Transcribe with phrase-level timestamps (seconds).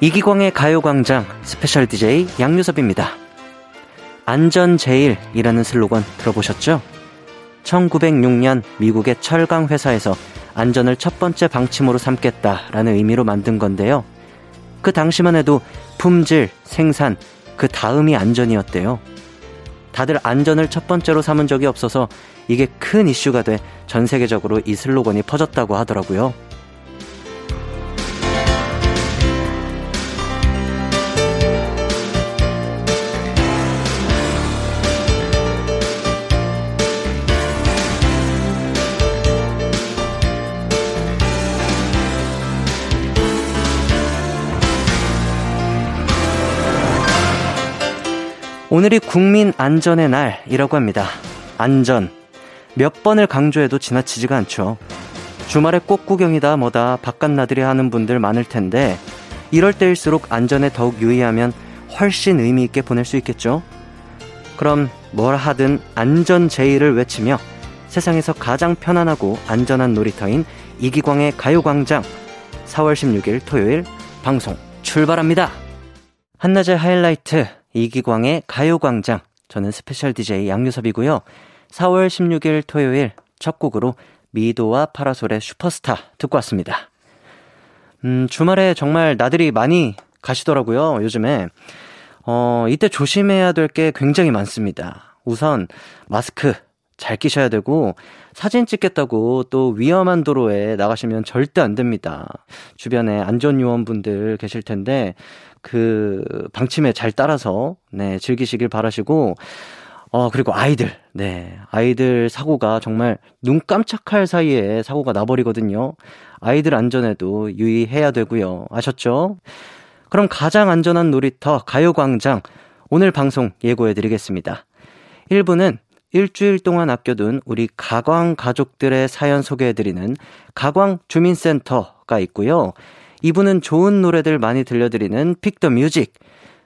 [0.00, 3.10] 이기광의 가요광장 스페셜 DJ 양요섭입니다.
[4.24, 6.80] 안전 제일이라는 슬로건 들어보셨죠?
[7.64, 10.16] 1906년 미국의 철강 회사에서
[10.54, 14.04] 안전을 첫 번째 방침으로 삼겠다라는 의미로 만든 건데요.
[14.80, 15.60] 그 당시만 해도
[15.98, 17.16] 품질, 생산,
[17.56, 18.98] 그 다음이 안전이었대요.
[19.92, 22.08] 다들 안전을 첫 번째로 삼은 적이 없어서
[22.48, 23.58] 이게 큰 이슈가 돼
[23.90, 26.32] 전 세계적으로 이 슬로건이 퍼졌다고 하더라고요.
[48.72, 51.06] 오늘이 국민 안전의 날이라고 합니다.
[51.58, 52.08] 안전.
[52.74, 54.76] 몇 번을 강조해도 지나치지가 않죠.
[55.48, 58.96] 주말에 꽃구경이다 뭐다 바깥 나들이 하는 분들 많을 텐데
[59.50, 61.52] 이럴 때일수록 안전에 더욱 유의하면
[61.98, 63.60] 훨씬 의미 있게 보낼 수 있겠죠.
[64.56, 67.38] 그럼 뭘 하든 안전 제의를 외치며
[67.88, 70.44] 세상에서 가장 편안하고 안전한 놀이터인
[70.78, 72.04] 이기광의 가요광장
[72.66, 73.84] 4월 16일 토요일
[74.22, 75.50] 방송 출발합니다.
[76.38, 79.20] 한낮의 하이라이트 이기광의 가요광장.
[79.48, 81.20] 저는 스페셜 DJ 양요섭이고요.
[81.70, 83.94] 4월 16일 토요일 첫 곡으로
[84.30, 86.90] 미도와 파라솔의 슈퍼스타 듣고 왔습니다.
[88.04, 91.48] 음, 주말에 정말 나들이 많이 가시더라고요, 요즘에.
[92.26, 95.16] 어, 이때 조심해야 될 게 굉장히 많습니다.
[95.24, 95.68] 우선,
[96.08, 96.52] 마스크
[96.96, 97.94] 잘 끼셔야 되고,
[98.34, 102.26] 사진 찍겠다고 또 위험한 도로에 나가시면 절대 안 됩니다.
[102.76, 105.14] 주변에 안전요원분들 계실 텐데,
[105.62, 109.34] 그 방침에 잘 따라서 네, 즐기시길 바라시고
[110.12, 110.90] 어, 그리고 아이들.
[111.12, 111.56] 네.
[111.70, 115.94] 아이들 사고가 정말 눈 깜짝할 사이에 사고가 나버리거든요.
[116.40, 118.66] 아이들 안전에도 유의해야 되고요.
[118.70, 119.38] 아셨죠?
[120.08, 122.40] 그럼 가장 안전한 놀이터 가요광장.
[122.88, 124.66] 오늘 방송 예고해 드리겠습니다.
[125.30, 125.78] 1부는
[126.12, 130.16] 일주일 동안 아껴둔 우리 가광 가족들의 사연 소개해 드리는
[130.56, 132.72] 가광 주민센터가 있고요.
[133.22, 136.14] 2부는 좋은 노래들 많이 들려드리는 픽더 뮤직.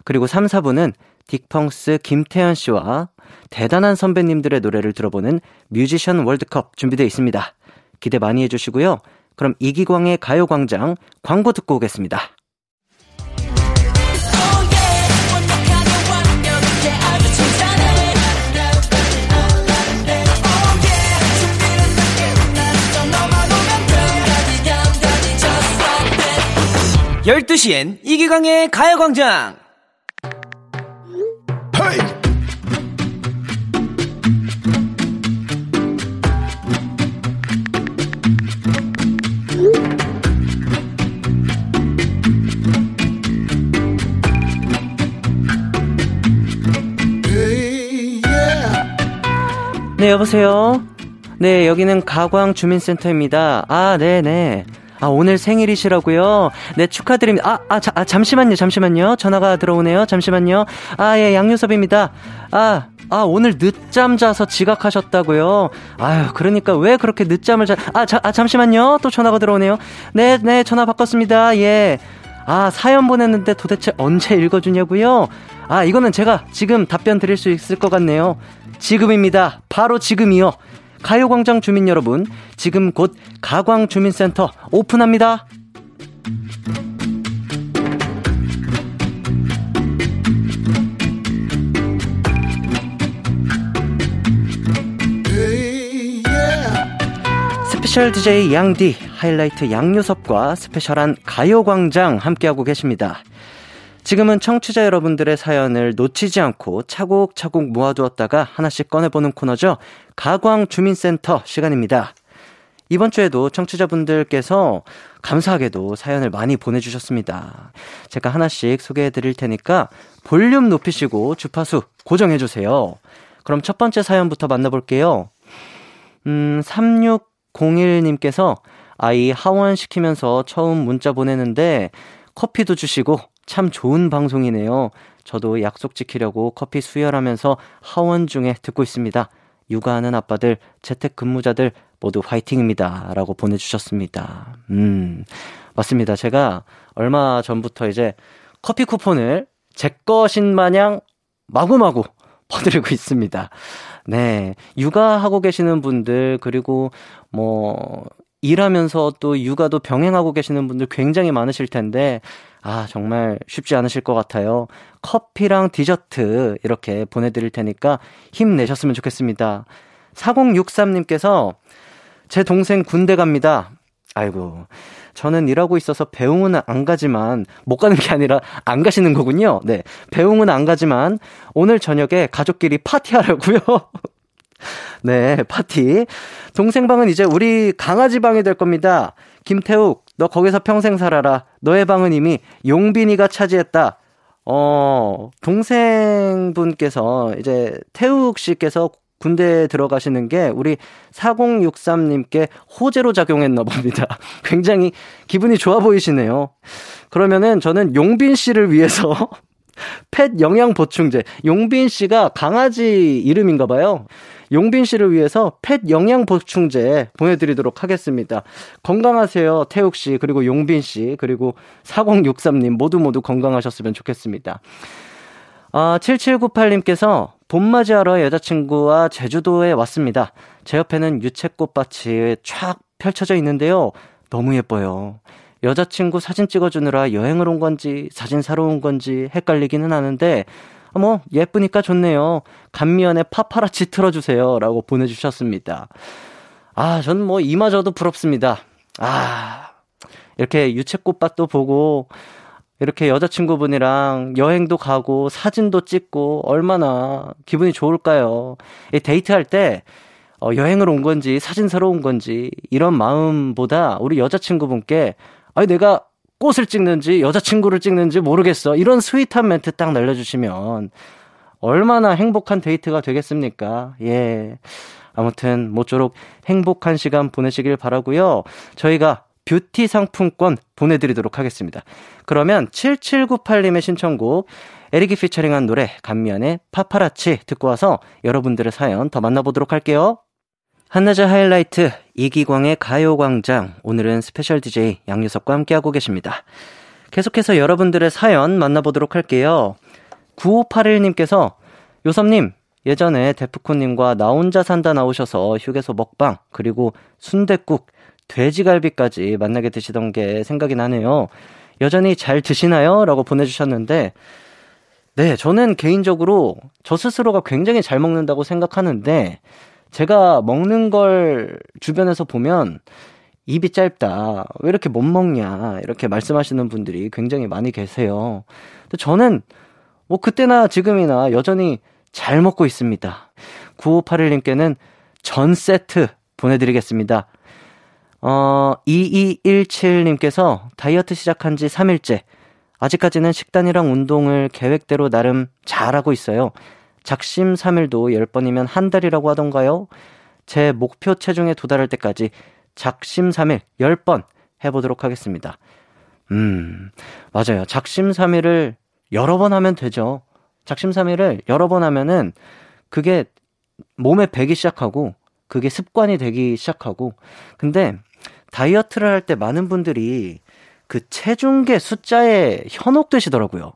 [0.04, 0.92] 그리고 3, 4부는
[1.26, 3.08] 딕펑스 김태현 씨와
[3.50, 7.54] 대단한 선배님들의 노래를 들어보는 뮤지션 월드컵 준비되어 있습니다.
[8.00, 8.98] 기대 많이 해주시고요.
[9.36, 12.20] 그럼 이기광의 가요광장 광고 듣고 오겠습니다.
[27.24, 29.56] 12시엔 이기광의 가요광장!
[49.96, 50.82] 네, 여보세요?
[51.38, 53.64] 네, 여기는 가광 주민센터입니다.
[53.68, 54.66] 아, 네네.
[55.00, 55.06] 네.
[55.06, 56.50] 아, 오늘 생일이시라고요?
[56.76, 57.48] 네, 축하드립니다.
[57.48, 59.16] 아, 아, 자, 아, 잠시만요, 잠시만요.
[59.16, 60.06] 전화가 들어오네요.
[60.06, 60.64] 잠시만요.
[60.96, 62.10] 아, 예, 양유섭입니다.
[62.52, 65.70] 아, 아, 오늘 늦잠 자서 지각하셨다고요?
[65.98, 68.98] 아유, 그러니까 왜 그렇게 늦잠을 자, 아, 자, 아, 잠시만요.
[69.02, 69.78] 또 전화가 들어오네요.
[70.14, 71.56] 네, 네, 전화 바꿨습니다.
[71.58, 71.98] 예.
[72.46, 75.28] 아, 사연 보냈는데 도대체 언제 읽어주냐고요?
[75.68, 78.36] 아, 이거는 제가 지금 답변 드릴 수 있을 것 같네요.
[78.78, 79.62] 지금입니다.
[79.68, 80.52] 바로 지금이요.
[81.04, 82.24] 가요광장 주민 여러분,
[82.56, 85.46] 지금 곧 가광주민센터 오픈합니다.
[97.70, 103.22] 스페셜 DJ 양디, 하이라이트 양요섭과 스페셜한 가요광장 함께하고 계십니다.
[104.04, 109.78] 지금은 청취자 여러분들의 사연을 놓치지 않고 차곡차곡 모아두었다가 하나씩 꺼내보는 코너죠.
[110.14, 112.14] 가광 주민센터 시간입니다.
[112.90, 114.82] 이번 주에도 청취자분들께서
[115.22, 117.72] 감사하게도 사연을 많이 보내주셨습니다.
[118.10, 119.88] 제가 하나씩 소개해 드릴 테니까
[120.22, 122.96] 볼륨 높이시고 주파수 고정해 주세요.
[123.42, 125.30] 그럼 첫 번째 사연부터 만나볼게요.
[126.26, 128.60] 음, 3601님께서
[128.98, 131.90] 아이 하원 시키면서 처음 문자 보내는데
[132.34, 134.90] 커피도 주시고 참 좋은 방송이네요.
[135.24, 139.28] 저도 약속 지키려고 커피 수혈하면서 하원 중에 듣고 있습니다.
[139.70, 143.12] 육아하는 아빠들, 재택 근무자들 모두 화이팅입니다.
[143.14, 144.56] 라고 보내주셨습니다.
[144.70, 145.24] 음,
[145.74, 146.16] 맞습니다.
[146.16, 146.64] 제가
[146.94, 148.14] 얼마 전부터 이제
[148.60, 151.00] 커피 쿠폰을 제 것인 마냥
[151.46, 152.04] 마구마구
[152.48, 153.50] 퍼드리고 있습니다.
[154.06, 154.54] 네.
[154.76, 156.90] 육아하고 계시는 분들, 그리고
[157.30, 158.04] 뭐,
[158.44, 162.20] 일하면서 또 육아도 병행하고 계시는 분들 굉장히 많으실 텐데,
[162.60, 164.66] 아, 정말 쉽지 않으실 것 같아요.
[165.00, 167.98] 커피랑 디저트 이렇게 보내드릴 테니까
[168.32, 169.64] 힘내셨으면 좋겠습니다.
[170.12, 171.54] 4063님께서
[172.28, 173.70] 제 동생 군대 갑니다.
[174.14, 174.66] 아이고.
[175.14, 179.60] 저는 일하고 있어서 배웅은 안 가지만 못 가는 게 아니라 안 가시는 거군요.
[179.64, 179.82] 네.
[180.10, 181.18] 배웅은 안 가지만
[181.54, 183.58] 오늘 저녁에 가족끼리 파티하라고요.
[185.02, 186.06] 네, 파티.
[186.54, 189.14] 동생 방은 이제 우리 강아지 방이 될 겁니다.
[189.44, 191.44] 김태욱, 너 거기서 평생 살아라.
[191.60, 193.98] 너의 방은 이미 용빈이가 차지했다.
[194.46, 200.76] 어, 동생분께서 이제 태욱 씨께서 군대에 들어가시는 게 우리
[201.12, 202.48] 4063님께
[202.78, 204.06] 호재로 작용했나 봅니다.
[204.44, 204.92] 굉장히
[205.28, 206.50] 기분이 좋아 보이시네요.
[207.08, 209.30] 그러면은 저는 용빈 씨를 위해서
[210.10, 211.22] 펫 영양 보충제.
[211.44, 214.06] 용빈 씨가 강아지 이름인가 봐요.
[214.52, 218.42] 용빈 씨를 위해서 펫 영양 보충제 보내드리도록 하겠습니다.
[218.82, 221.54] 건강하세요, 태욱 씨, 그리고 용빈 씨, 그리고
[221.84, 224.60] 4063님 모두 모두 건강하셨으면 좋겠습니다.
[225.72, 230.32] 아, 7798님께서 봄맞이하러 여자친구와 제주도에 왔습니다.
[230.64, 233.92] 제 옆에는 유채꽃밭이 촥 펼쳐져 있는데요.
[234.30, 235.20] 너무 예뻐요.
[235.64, 240.44] 여자친구 사진 찍어주느라 여행을 온 건지 사진 사러 온 건지 헷갈리기는 하는데
[240.94, 242.42] 뭐 예쁘니까 좋네요.
[242.72, 244.58] 감미연의 파파라치 틀어주세요.
[244.58, 245.88] 라고 보내주셨습니다.
[246.74, 248.58] 아, 저는 뭐 이마저도 부럽습니다.
[248.98, 249.70] 아,
[250.38, 252.08] 이렇게 유채꽃밭도 보고
[252.80, 258.56] 이렇게 여자친구분이랑 여행도 가고 사진도 찍고 얼마나 기분이 좋을까요?
[259.02, 259.82] 데이트할 때
[260.40, 265.14] 어, 여행을 온 건지 사진 사러 온 건지 이런 마음보다 우리 여자친구분께
[265.54, 266.04] 아니 내가
[266.38, 268.76] 꽃을 찍는지 여자친구를 찍는지 모르겠어.
[268.76, 270.90] 이런 sweet한 멘트 딱 날려주시면
[271.60, 273.94] 얼마나 행복한 데이트가 되겠습니까?
[274.02, 274.58] 예.
[275.14, 276.14] 아무튼 모쪼록
[276.46, 278.42] 행복한 시간 보내시길 바라고요.
[278.74, 281.82] 저희가 뷰티 상품권 보내드리도록 하겠습니다.
[282.26, 284.46] 그러면 7798님의 신청곡
[284.92, 290.18] 에릭이 피처링한 노래 간미연의 파파라치 듣고 와서 여러분들의 사연 더 만나보도록 할게요.
[290.88, 296.44] 한낮의 하이라이트 이기광의 가요광장 오늘은 스페셜 DJ 양요섭과 함께하고 계십니다.
[297.10, 299.74] 계속해서 여러분들의 사연 만나보도록 할게요.
[300.36, 301.54] 9581님께서
[302.06, 302.52] 요섭님
[302.86, 307.86] 예전에 데프콘님과 나 혼자 산다 나오셔서 휴게소 먹방 그리고 순댓국
[308.28, 311.28] 돼지갈비까지 만나게 드시던 게 생각이 나네요.
[311.80, 313.04] 여전히 잘 드시나요?
[313.04, 314.12] 라고 보내주셨는데
[315.16, 319.40] 네 저는 개인적으로 저 스스로가 굉장히 잘 먹는다고 생각하는데
[319.94, 322.80] 제가 먹는 걸 주변에서 보면
[323.46, 324.44] 입이 짧다.
[324.58, 325.78] 왜 이렇게 못 먹냐.
[325.84, 328.42] 이렇게 말씀하시는 분들이 굉장히 많이 계세요.
[328.82, 329.42] 근데 저는
[330.08, 331.78] 뭐 그때나 지금이나 여전히
[332.10, 333.32] 잘 먹고 있습니다.
[333.76, 334.74] 9581님께는
[335.22, 337.28] 전 세트 보내드리겠습니다.
[338.20, 342.22] 어, 2217님께서 다이어트 시작한 지 3일째.
[342.80, 346.50] 아직까지는 식단이랑 운동을 계획대로 나름 잘하고 있어요.
[347.04, 347.90] 작심 3일도
[348.26, 349.86] 10번이면 한 달이라고 하던가요?
[350.46, 352.30] 제 목표 체중에 도달할 때까지
[352.74, 354.24] 작심 3일 10번
[354.64, 355.58] 해보도록 하겠습니다.
[356.32, 356.90] 음,
[357.32, 357.64] 맞아요.
[357.66, 358.74] 작심 3일을
[359.12, 360.22] 여러 번 하면 되죠.
[360.64, 362.32] 작심 3일을 여러 번 하면은
[362.88, 363.24] 그게
[363.96, 365.14] 몸에 배기 시작하고
[365.46, 367.14] 그게 습관이 되기 시작하고
[367.58, 367.98] 근데
[368.50, 370.40] 다이어트를 할 때 많은 분들이
[370.86, 373.72] 그 체중계 숫자에 현혹되시더라고요.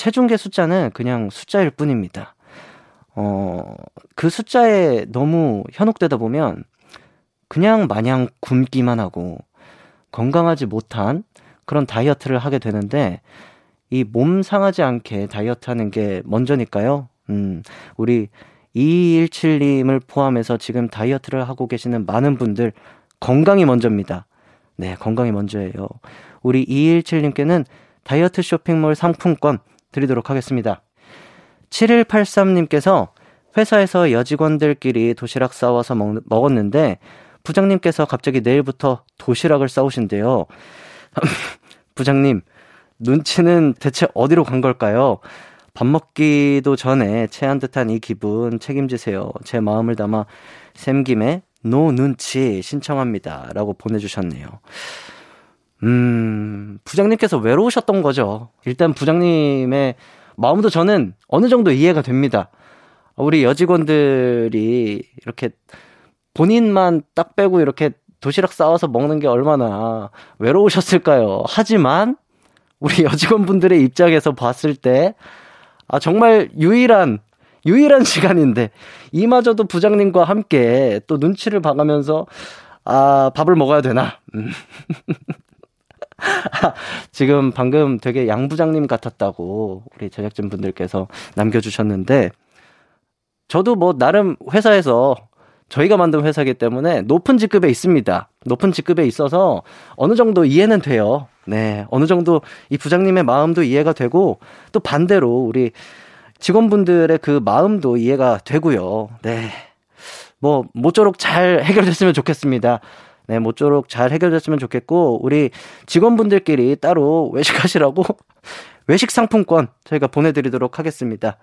[0.00, 2.34] 체중계 숫자는 그냥 숫자일 뿐입니다.
[3.14, 3.74] 어,
[4.14, 6.64] 그 숫자에 너무 현혹되다 보면
[7.48, 9.36] 그냥 마냥 굶기만 하고
[10.10, 11.22] 건강하지 못한
[11.66, 13.20] 그런 다이어트를 하게 되는데
[13.90, 17.08] 이 몸 상하지 않게 다이어트 하는 게 먼저니까요.
[17.28, 17.62] 음,
[17.98, 18.28] 우리
[18.74, 22.72] 2217님을 포함해서 지금 다이어트를 하고 계시는 많은 분들
[23.18, 24.24] 건강이 먼저입니다.
[24.76, 25.88] 네, 건강이 먼저예요.
[26.40, 27.66] 우리 217님께는
[28.02, 29.58] 다이어트 쇼핑몰 상품권
[29.92, 30.82] 드리도록 하겠습니다.
[31.70, 33.08] 7183님께서
[33.56, 36.98] 회사에서 여직원들끼리 도시락 싸워서 먹, 먹었는데
[37.42, 40.46] 부장님께서 갑자기 내일부터 도시락을 싸우신대요.
[41.94, 42.42] 부장님,
[42.98, 45.18] 눈치는 대체 어디로 간 걸까요?
[45.74, 49.32] 밥 먹기도 전에 체한 듯한 이 기분 책임지세요.
[49.44, 50.26] 제 마음을 담아
[50.74, 53.50] 샘김에 노 눈치 신청합니다.
[53.54, 54.46] 라고 보내주셨네요.
[55.82, 58.50] 음, 부장님께서 외로우셨던 거죠.
[58.66, 59.94] 일단 부장님의
[60.36, 62.50] 마음도 저는 어느 정도 이해가 됩니다.
[63.16, 65.50] 우리 여직원들이 이렇게
[66.34, 71.44] 본인만 딱 빼고 이렇게 도시락 싸워서 먹는 게 얼마나 외로우셨을까요?
[71.46, 72.16] 하지만
[72.78, 75.14] 우리 여직원분들의 입장에서 봤을 때,
[75.88, 77.18] 아, 정말 유일한,
[77.66, 78.70] 유일한 시간인데,
[79.12, 82.26] 이마저도 부장님과 함께 또 눈치를 봐가면서
[82.84, 84.18] 아, 밥을 먹어야 되나?
[86.20, 86.70] 음.
[87.12, 92.30] 지금 방금 되게 양 부장님 같았다고 우리 제작진 분들께서 남겨주셨는데,
[93.48, 95.16] 저도 뭐 나름 회사에서
[95.68, 98.28] 저희가 만든 회사기 때문에 높은 직급에 있습니다.
[98.44, 99.62] 높은 직급에 있어서
[99.96, 101.28] 어느 정도 이해는 돼요.
[101.46, 101.86] 네.
[101.90, 104.40] 어느 정도 이 부장님의 마음도 이해가 되고
[104.72, 105.70] 또 반대로 우리
[106.38, 109.10] 직원분들의 그 마음도 이해가 되고요.
[109.22, 109.50] 네.
[110.40, 112.80] 뭐, 모쪼록 잘 해결됐으면 좋겠습니다.
[113.30, 115.50] 네, 모쪼록 잘 해결됐으면 좋겠고, 우리
[115.86, 118.02] 직원분들끼리 따로 외식하시라고
[118.88, 121.36] 외식 상품권 저희가 보내드리도록 하겠습니다.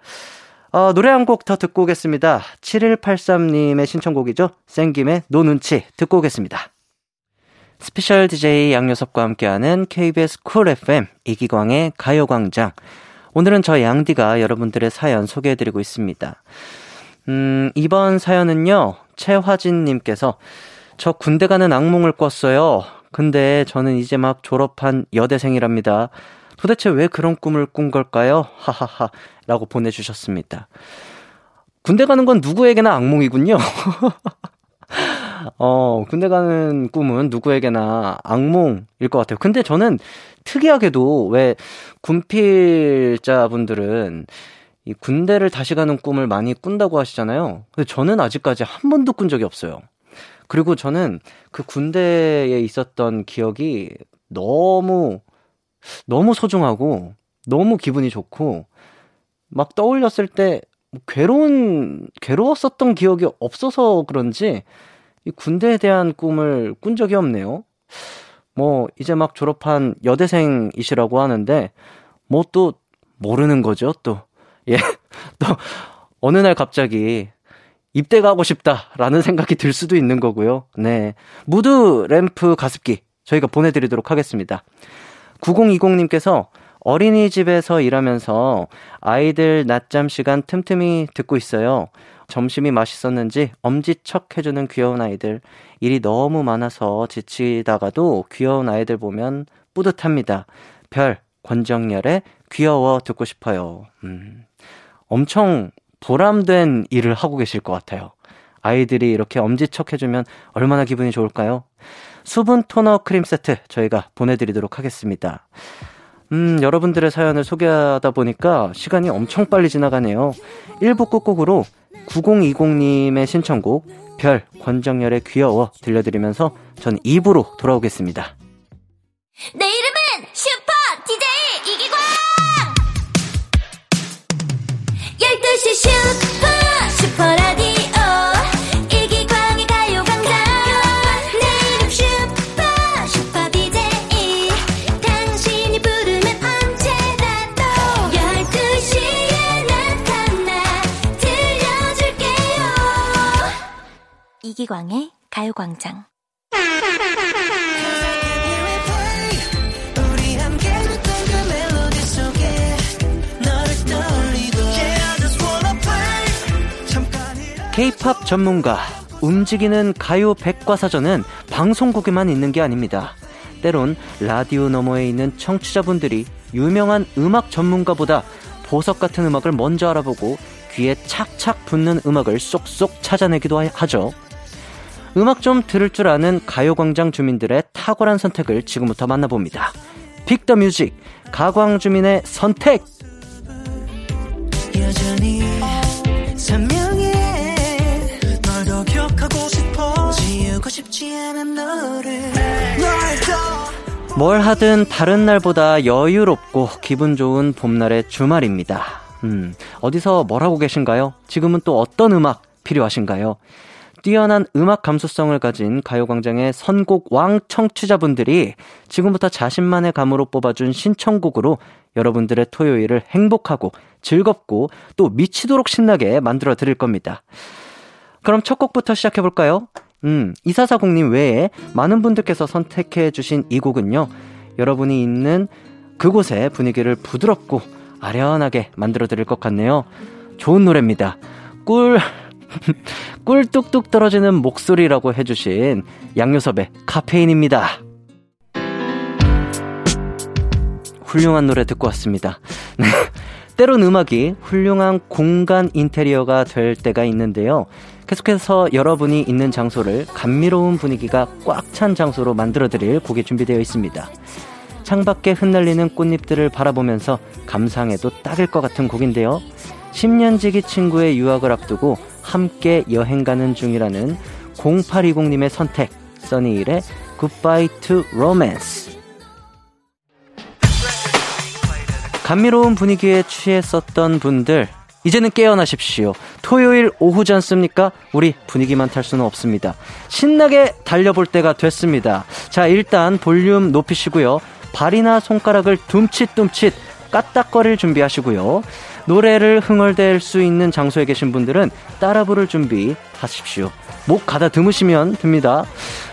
[0.73, 2.41] 어, 노래 한 곡 더 듣고 오겠습니다.
[2.59, 4.49] 7183님의 신청곡이죠.
[4.67, 6.59] 생김의 No 눈치 듣고 오겠습니다.
[7.79, 12.71] 스페셜 DJ 양요섭과 함께하는 KBS 쿨 FM 이기광의 가요광장.
[13.33, 16.43] 오늘은 저 양디가 여러분들의 사연 소개해드리고 있습니다.
[17.29, 20.37] 음, 이번 사연은요, 최화진님께서
[20.97, 22.83] 저 군대 가는 악몽을 꿨어요.
[23.11, 26.09] 근데 저는 이제 막 졸업한 여대생이랍니다.
[26.57, 28.47] 도대체 왜 그런 꿈을 꾼 걸까요?
[28.57, 29.09] 하하하.
[29.45, 30.67] 라고 보내주셨습니다.
[31.83, 33.57] 군대 가는 건 누구에게나 악몽이군요.
[35.57, 39.37] 어, 군대 가는 꿈은 누구에게나 악몽일 것 같아요.
[39.39, 39.99] 근데 저는
[40.43, 41.55] 특이하게도 왜
[42.01, 44.25] 군필자분들은
[44.85, 47.63] 이 군대를 다시 가는 꿈을 많이 꾼다고 하시잖아요.
[47.71, 49.81] 근데 저는 아직까지 한 번도 꾼 적이 없어요.
[50.47, 51.19] 그리고 저는
[51.51, 53.91] 그 군대에 있었던 기억이
[54.29, 55.21] 너무,
[56.05, 57.13] 너무 소중하고,
[57.47, 58.65] 너무 기분이 좋고,
[59.49, 60.61] 막 떠올렸을 때
[61.07, 64.63] 괴로운, 괴로웠었던 기억이 없어서 그런지,
[65.25, 67.63] 이 군대에 대한 꿈을 꾼 적이 없네요.
[68.55, 71.71] 뭐, 이제 막 졸업한 여대생이시라고 하는데,
[72.27, 72.73] 뭐 또,
[73.17, 74.21] 모르는 거죠, 또.
[74.69, 74.77] 예.
[75.39, 75.47] 또,
[76.21, 77.29] 어느 날 갑자기
[77.93, 80.65] 입대 가고 싶다라는 생각이 들 수도 있는 거고요.
[80.77, 81.15] 네.
[81.45, 84.63] 무드 램프 가습기 저희가 보내드리도록 하겠습니다.
[85.41, 86.47] 9020님께서
[86.79, 88.67] 어린이집에서 일하면서
[89.01, 91.87] 아이들 낮잠 시간 틈틈이 듣고 있어요.
[92.27, 95.41] 점심이 맛있었는지 엄지척 해주는 귀여운 아이들.
[95.79, 100.45] 일이 너무 많아서 지치다가도 귀여운 아이들 보면 뿌듯합니다.
[100.89, 103.85] 별, 권정열의 귀여워 듣고 싶어요.
[104.03, 104.45] 음.
[105.07, 108.11] 엄청 보람된 일을 하고 계실 것 같아요.
[108.61, 111.63] 아이들이 이렇게 엄지척 해주면 얼마나 기분이 좋을까요?
[112.23, 115.47] 수분 토너 크림 세트 저희가 보내드리도록 하겠습니다.
[116.33, 120.33] 음, 여러분들의 사연을 소개하다 보니까 시간이 엄청 빨리 지나가네요.
[120.81, 121.63] 1부 끝곡으로
[122.07, 123.85] 9020님의 신청곡
[124.17, 128.35] 별 권정열의 귀여워 들려드리면서 전 2부로 돌아오겠습니다.
[129.53, 129.86] 내 이름은
[154.59, 156.05] 이기광의 가요광장
[167.71, 168.79] K-팝 전문가
[169.21, 173.11] 움직이는 가요 백과사전은 방송국에만 있는 게 아닙니다.
[173.61, 178.23] 때론 라디오 너머에 있는 청취자분들이 유명한 음악 전문가보다
[178.65, 180.37] 보석 같은 음악을 먼저 알아보고
[180.73, 184.13] 귀에 착착 붙는 음악을 쏙쏙 찾아내기도 하- 하죠.
[185.15, 189.71] 음악 좀 들을 줄 아는 가요광장 주민들의 탁월한 선택을 지금부터 만나봅니다.
[190.25, 190.93] 픽더 뮤직
[191.31, 192.83] 가광 주민의 선택.
[204.17, 208.83] 뭘 하든 다른 날보다 여유롭고 기분 좋은 봄날의 주말입니다.
[209.23, 211.13] 음, 어디서 뭘 하고 계신가요?
[211.27, 213.37] 지금은 또 어떤 음악 필요하신가요?
[214.01, 218.53] 뛰어난 음악 감수성을 가진 가요광장의 선곡 왕 청취자분들이
[218.87, 221.57] 지금부터 자신만의 감으로 뽑아준 신청곡으로
[221.95, 227.23] 여러분들의 토요일을 행복하고 즐겁고 또 미치도록 신나게 만들어 드릴 겁니다.
[228.23, 229.67] 그럼 첫 곡부터 시작해 볼까요?
[230.03, 234.07] 음, 2440님 외에 많은 분들께서 선택해 주신 이 곡은요,
[234.59, 235.47] 여러분이 있는
[235.97, 237.61] 그곳의 분위기를 부드럽고
[237.99, 239.85] 아련하게 만들어 드릴 것 같네요.
[240.37, 241.17] 좋은 노래입니다.
[241.65, 241.99] 꿀,
[243.25, 245.83] 꿀 뚝뚝 떨어지는 목소리라고 해주신
[246.15, 247.81] 양요섭의 카페인입니다.
[251.03, 252.39] 훌륭한 노래 듣고 왔습니다.
[252.77, 252.85] 네.
[253.55, 257.65] 때론 음악이 훌륭한 공간 인테리어가 될 때가 있는데요.
[258.05, 264.09] 계속해서 여러분이 있는 장소를 감미로운 분위기가 꽉 찬 장소로 만들어드릴 곡이 준비되어 있습니다.
[264.83, 269.41] 창밖에 흩날리는 꽃잎들을 바라보면서 감상해도 딱일 것 같은 곡인데요.
[269.91, 274.17] 10년 지기 친구의 유학을 앞두고 함께 여행 가는 중이라는
[274.57, 276.81] 0820님의 선택, 써니일의
[277.19, 278.97] Goodbye to Romance.
[282.23, 284.67] 감미로운 분위기에 취했었던 분들,
[285.05, 286.13] 이제는 깨어나십시오.
[286.41, 287.93] 토요일 오후지 않습니까?
[288.11, 289.75] 우리 분위기만 탈 수는 없습니다.
[290.09, 292.25] 신나게 달려볼 때가 됐습니다.
[292.49, 294.41] 자, 일단 볼륨 높이시고요.
[294.73, 296.73] 발이나 손가락을 둠칫둠칫
[297.09, 298.63] 까딱거릴 준비하시고요.
[299.07, 303.71] 노래를 흥얼댈 수 있는 장소에 계신 분들은 따라 부를 준비하십시오.
[304.07, 305.65] 목 가다 드무시면 됩니다.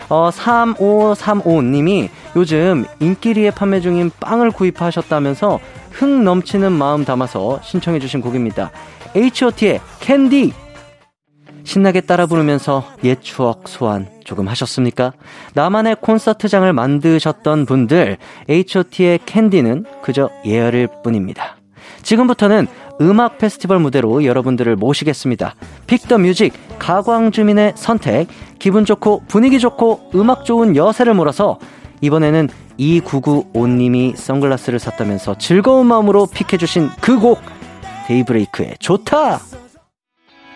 [0.09, 5.61] 어, 3535님이 요즘 인기리에 판매 중인 빵을 구입하셨다면서
[5.93, 8.71] 흥 넘치는 마음 담아서 신청해주신 곡입니다.
[9.17, 10.53] H.O.T의 캔디!
[11.63, 15.13] 신나게 따라 부르면서 옛 추억 소환 조금 하셨습니까?
[15.55, 21.57] 나만의 콘서트장을 만드셨던 분들, H.O.T의 캔디는 그저 예열일 뿐입니다.
[22.05, 22.67] 지금부터는
[23.01, 25.55] 음악 페스티벌 무대로 여러분들을 모시겠습니다.
[25.87, 31.59] Pick the Music 가광 주민의 선택 기분 좋고 분위기 좋고 음악 좋은 여세를 몰아서
[32.03, 37.41] 이번에는 2995님이 선글라스를 샀다면서 즐거운 마음으로 pick해주신 그 곡
[38.07, 39.41] 데이브레이크의 좋다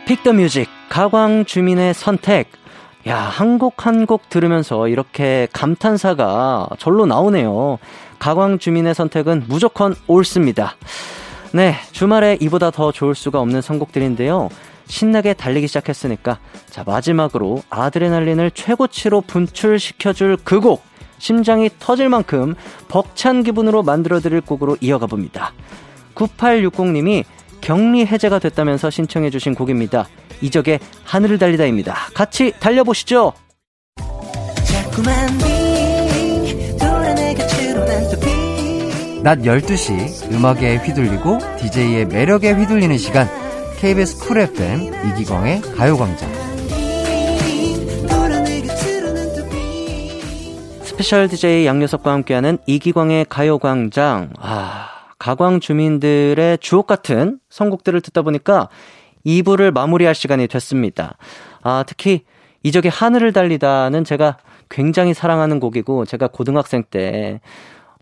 [0.07, 2.51] Pick the Music 가광 주민의 선택
[3.07, 7.79] 야, 한 곡 한 곡 들으면서 이렇게 감탄사가 절로 나오네요.
[8.19, 10.75] 가광 주민의 선택은 무조건 옳습니다.
[11.53, 14.49] 네, 주말에 이보다 더 좋을 수가 없는 선곡들인데요.
[14.87, 16.39] 신나게 달리기 시작했으니까
[16.71, 20.83] 자 마지막으로 아드레날린을 최고치로 분출시켜줄 그 곡
[21.19, 22.55] 심장이 터질 만큼
[22.89, 25.53] 벅찬 기분으로 만들어드릴 곡으로 이어가 봅니다.
[26.15, 27.25] 9860님이
[27.61, 30.09] 격리 해제가 됐다면서 신청해주신 곡입니다.
[30.41, 31.95] 이적의 하늘을 달리다입니다.
[32.15, 33.33] 같이 달려보시죠.
[39.23, 43.27] 낮 12시 음악에 휘둘리고 DJ의 매력에 휘둘리는 시간
[43.79, 46.31] KBS 쿨 FM 이기광의 가요광장
[50.83, 58.69] 스페셜 DJ 양요섭과 함께하는 이기광의 가요광장 아 가광 주민들의 주옥 같은 선곡들을 듣다 보니까
[59.27, 61.17] 2부를 마무리할 시간이 됐습니다.
[61.63, 62.23] 아 특히
[62.63, 67.41] 이적의 하늘을 달리다는 제가 굉장히 사랑하는 곡이고 제가 고등학생 때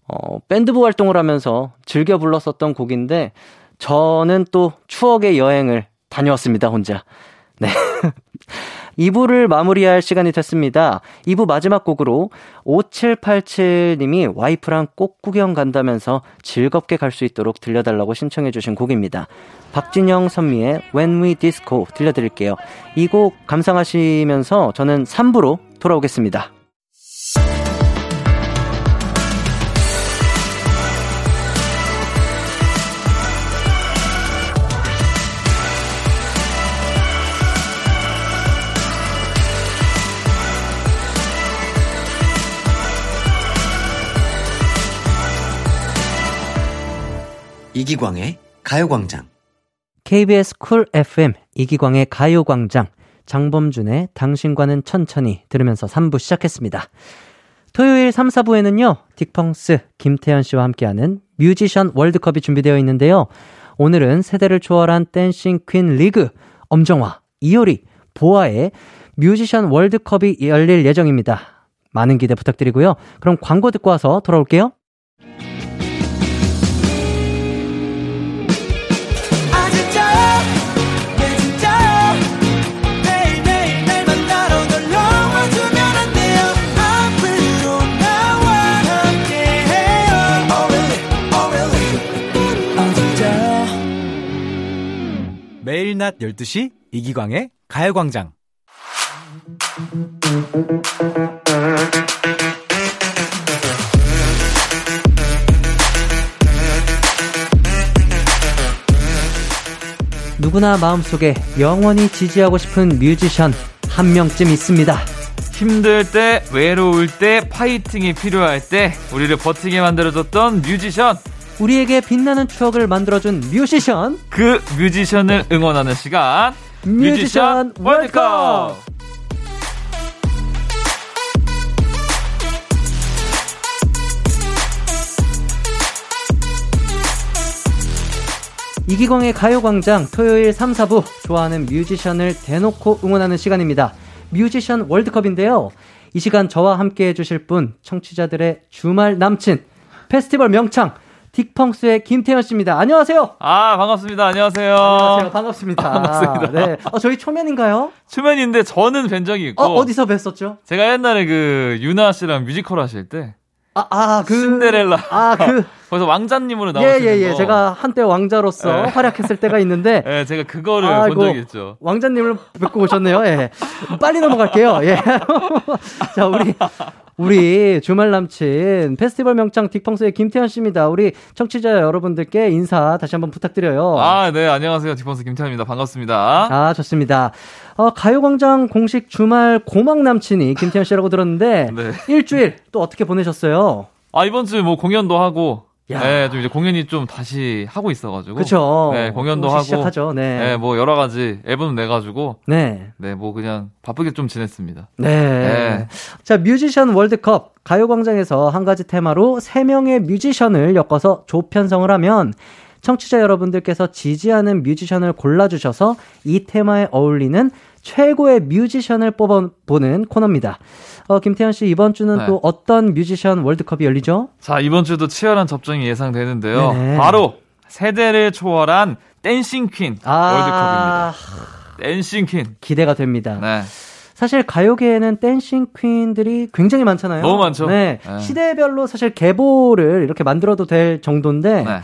[0.08, 3.32] 어, 밴드부 활동을 하면서 즐겨 불렀었던 곡인데,
[3.78, 7.04] 저는 또 추억의 여행을 다녀왔습니다, 혼자.
[7.58, 7.68] 네.
[8.98, 11.02] 2부를 마무리할 시간이 됐습니다.
[11.26, 12.30] 2부 마지막 곡으로
[12.64, 19.28] 5787님이 와이프랑 꼭 구경 간다면서 즐겁게 갈 수 있도록 들려달라고 신청해주신 곡입니다.
[19.72, 22.56] 박진영 선미의 When We Disco 들려드릴게요.
[22.96, 26.55] 이 곡 감상하시면서 저는 3부로 돌아오겠습니다.
[47.76, 49.26] 이기광의 가요광장.
[50.04, 52.86] KBS 쿨 FM 이기광의 가요광장
[53.26, 56.84] 장범준의 당신과는 천천히 들으면서 3부 시작했습니다.
[57.74, 63.26] 토요일 3, 4부에는요, 딕펑스 김태현 씨와 함께하는 뮤지션 월드컵이 준비되어 있는데요.
[63.76, 66.30] 오늘은 세대를 초월한 dancing queen 리그
[66.70, 67.84] 엄정화, 이효리,
[68.14, 68.70] 보아의
[69.16, 71.68] 뮤지션 월드컵이 열릴 예정입니다.
[71.92, 72.94] 많은 기대 부탁드리고요.
[73.20, 74.72] 그럼 광고 듣고 와서 돌아올게요.
[95.98, 98.32] 낮 12시 이기광의 가요광장.
[110.38, 113.52] 누구나 마음속에 영원히 지지하고 싶은 뮤지션
[113.88, 114.96] 한 명쯤 있습니다.
[115.52, 121.16] 힘들 때, 외로울 때, 파이팅이 필요할 때, 우리를 버티게 만들어줬던 뮤지션.
[121.58, 124.18] 우리에게 빛나는 추억을 만들어준 뮤지션.
[124.28, 126.54] 그 뮤지션을 응원하는 시간.
[126.84, 128.76] 뮤지션 월드컵!
[138.88, 143.94] 이기광의 가요광장 토요일 3, 4부 좋아하는 뮤지션을 대놓고 응원하는 시간입니다.
[144.30, 145.70] 뮤지션 월드컵인데요.
[146.14, 149.64] 이 시간 저와 함께 해주실 분 청취자들의 주말 남친
[150.08, 150.94] 페스티벌 명창
[151.36, 152.78] 딕펑스의 김태현 씨입니다.
[152.78, 153.36] 안녕하세요.
[153.38, 154.26] 아, 반갑습니다.
[154.28, 154.74] 안녕하세요.
[154.74, 155.30] 안녕하세요.
[155.30, 155.90] 반갑습니다.
[155.90, 156.50] 반갑습니다.
[156.52, 156.76] 네.
[156.90, 157.92] 어, 저희 초면인가요?
[158.08, 159.62] 초면인데 저는 뵌 적이 있고.
[159.62, 160.58] 어, 어디서 뵀었죠?
[160.64, 163.34] 제가 옛날에 그 윤하 씨랑 뮤지컬 하실 때.
[163.74, 164.34] 아, 아, 그.
[164.34, 164.96] 신데렐라.
[165.10, 165.64] 아, 그.
[165.90, 167.28] 거기서 왕자님으로 예, 나오시는 예, 예.
[167.30, 167.34] 거.
[167.36, 168.88] 제가 한때 왕자로서 네.
[168.88, 170.02] 활약했을 때가 있는데.
[170.06, 171.76] 예, 제가 그거를 아이고, 본 적이 있죠.
[171.80, 173.24] 왕자님을 뵙고 오셨네요.
[173.26, 173.50] 예.
[174.00, 174.80] 빨리 넘어갈게요.
[174.82, 174.96] 예.
[176.14, 176.54] 자, 우리,
[177.16, 180.88] 우리 주말 남친 페스티벌 명창 딕펑스의 김태현 씨입니다.
[180.88, 183.96] 우리 청취자 여러분들께 인사 다시 한번 부탁드려요.
[183.98, 184.96] 아, 네, 안녕하세요.
[184.96, 185.64] 디펀스 김태현입니다.
[185.64, 186.48] 반갑습니다.
[186.50, 187.32] 아, 좋습니다.
[187.76, 191.92] 어, 가요광장 공식 주말 고막 남친이 김태현 씨라고 들었는데 네.
[192.08, 193.86] 일주일 또 어떻게 보내셨어요?
[194.12, 195.64] 아, 이번 주에 뭐 공연도 하고.
[195.90, 196.00] 야.
[196.00, 198.36] 네, 좀 이제 공연이 좀 다시 하고 있어가지고.
[198.36, 198.90] 그쵸.
[198.92, 199.62] 네, 공연도 또 하고.
[199.62, 200.12] 시작하죠.
[200.14, 200.38] 네.
[200.38, 202.40] 네, 뭐 여러 가지 앨범 내가지고.
[202.46, 202.88] 네.
[202.96, 204.88] 네, 뭐 그냥 바쁘게 좀 지냈습니다.
[204.98, 205.08] 네.
[205.08, 205.88] 네.
[206.24, 212.32] 자, 뮤지션 월드컵 가요광장에서 한 가지 테마로 세명의 뮤지션을 엮어서 조편성을 하면
[212.80, 217.50] 청취자 여러분들께서 지지하는 뮤지션을 골라주셔서 이 테마에 어울리는
[217.82, 220.58] 최고의 뮤지션을 뽑아보는 코너입니다.
[221.08, 222.26] 어, 김태현 씨, 이번 주는 네.
[222.26, 224.28] 또 어떤 뮤지션 월드컵이 열리죠?
[224.40, 226.72] 자, 이번 주도 치열한 접전이 예상되는데요.
[226.72, 226.96] 네네.
[226.98, 227.34] 바로
[227.68, 231.14] 세대를 초월한 dancing queen 아, 월드컵입니다.
[231.78, 232.56] dancing queen.
[232.60, 233.38] 기대가 됩니다.
[233.40, 233.62] 네.
[234.14, 237.20] 사실 가요계에는 dancing queen들이 굉장히 많잖아요.
[237.22, 237.66] 너무 많죠.
[237.66, 237.98] 네.
[238.04, 238.18] 네.
[238.18, 241.80] 시대별로 사실 계보를 이렇게 만들어도 될 정도인데 네.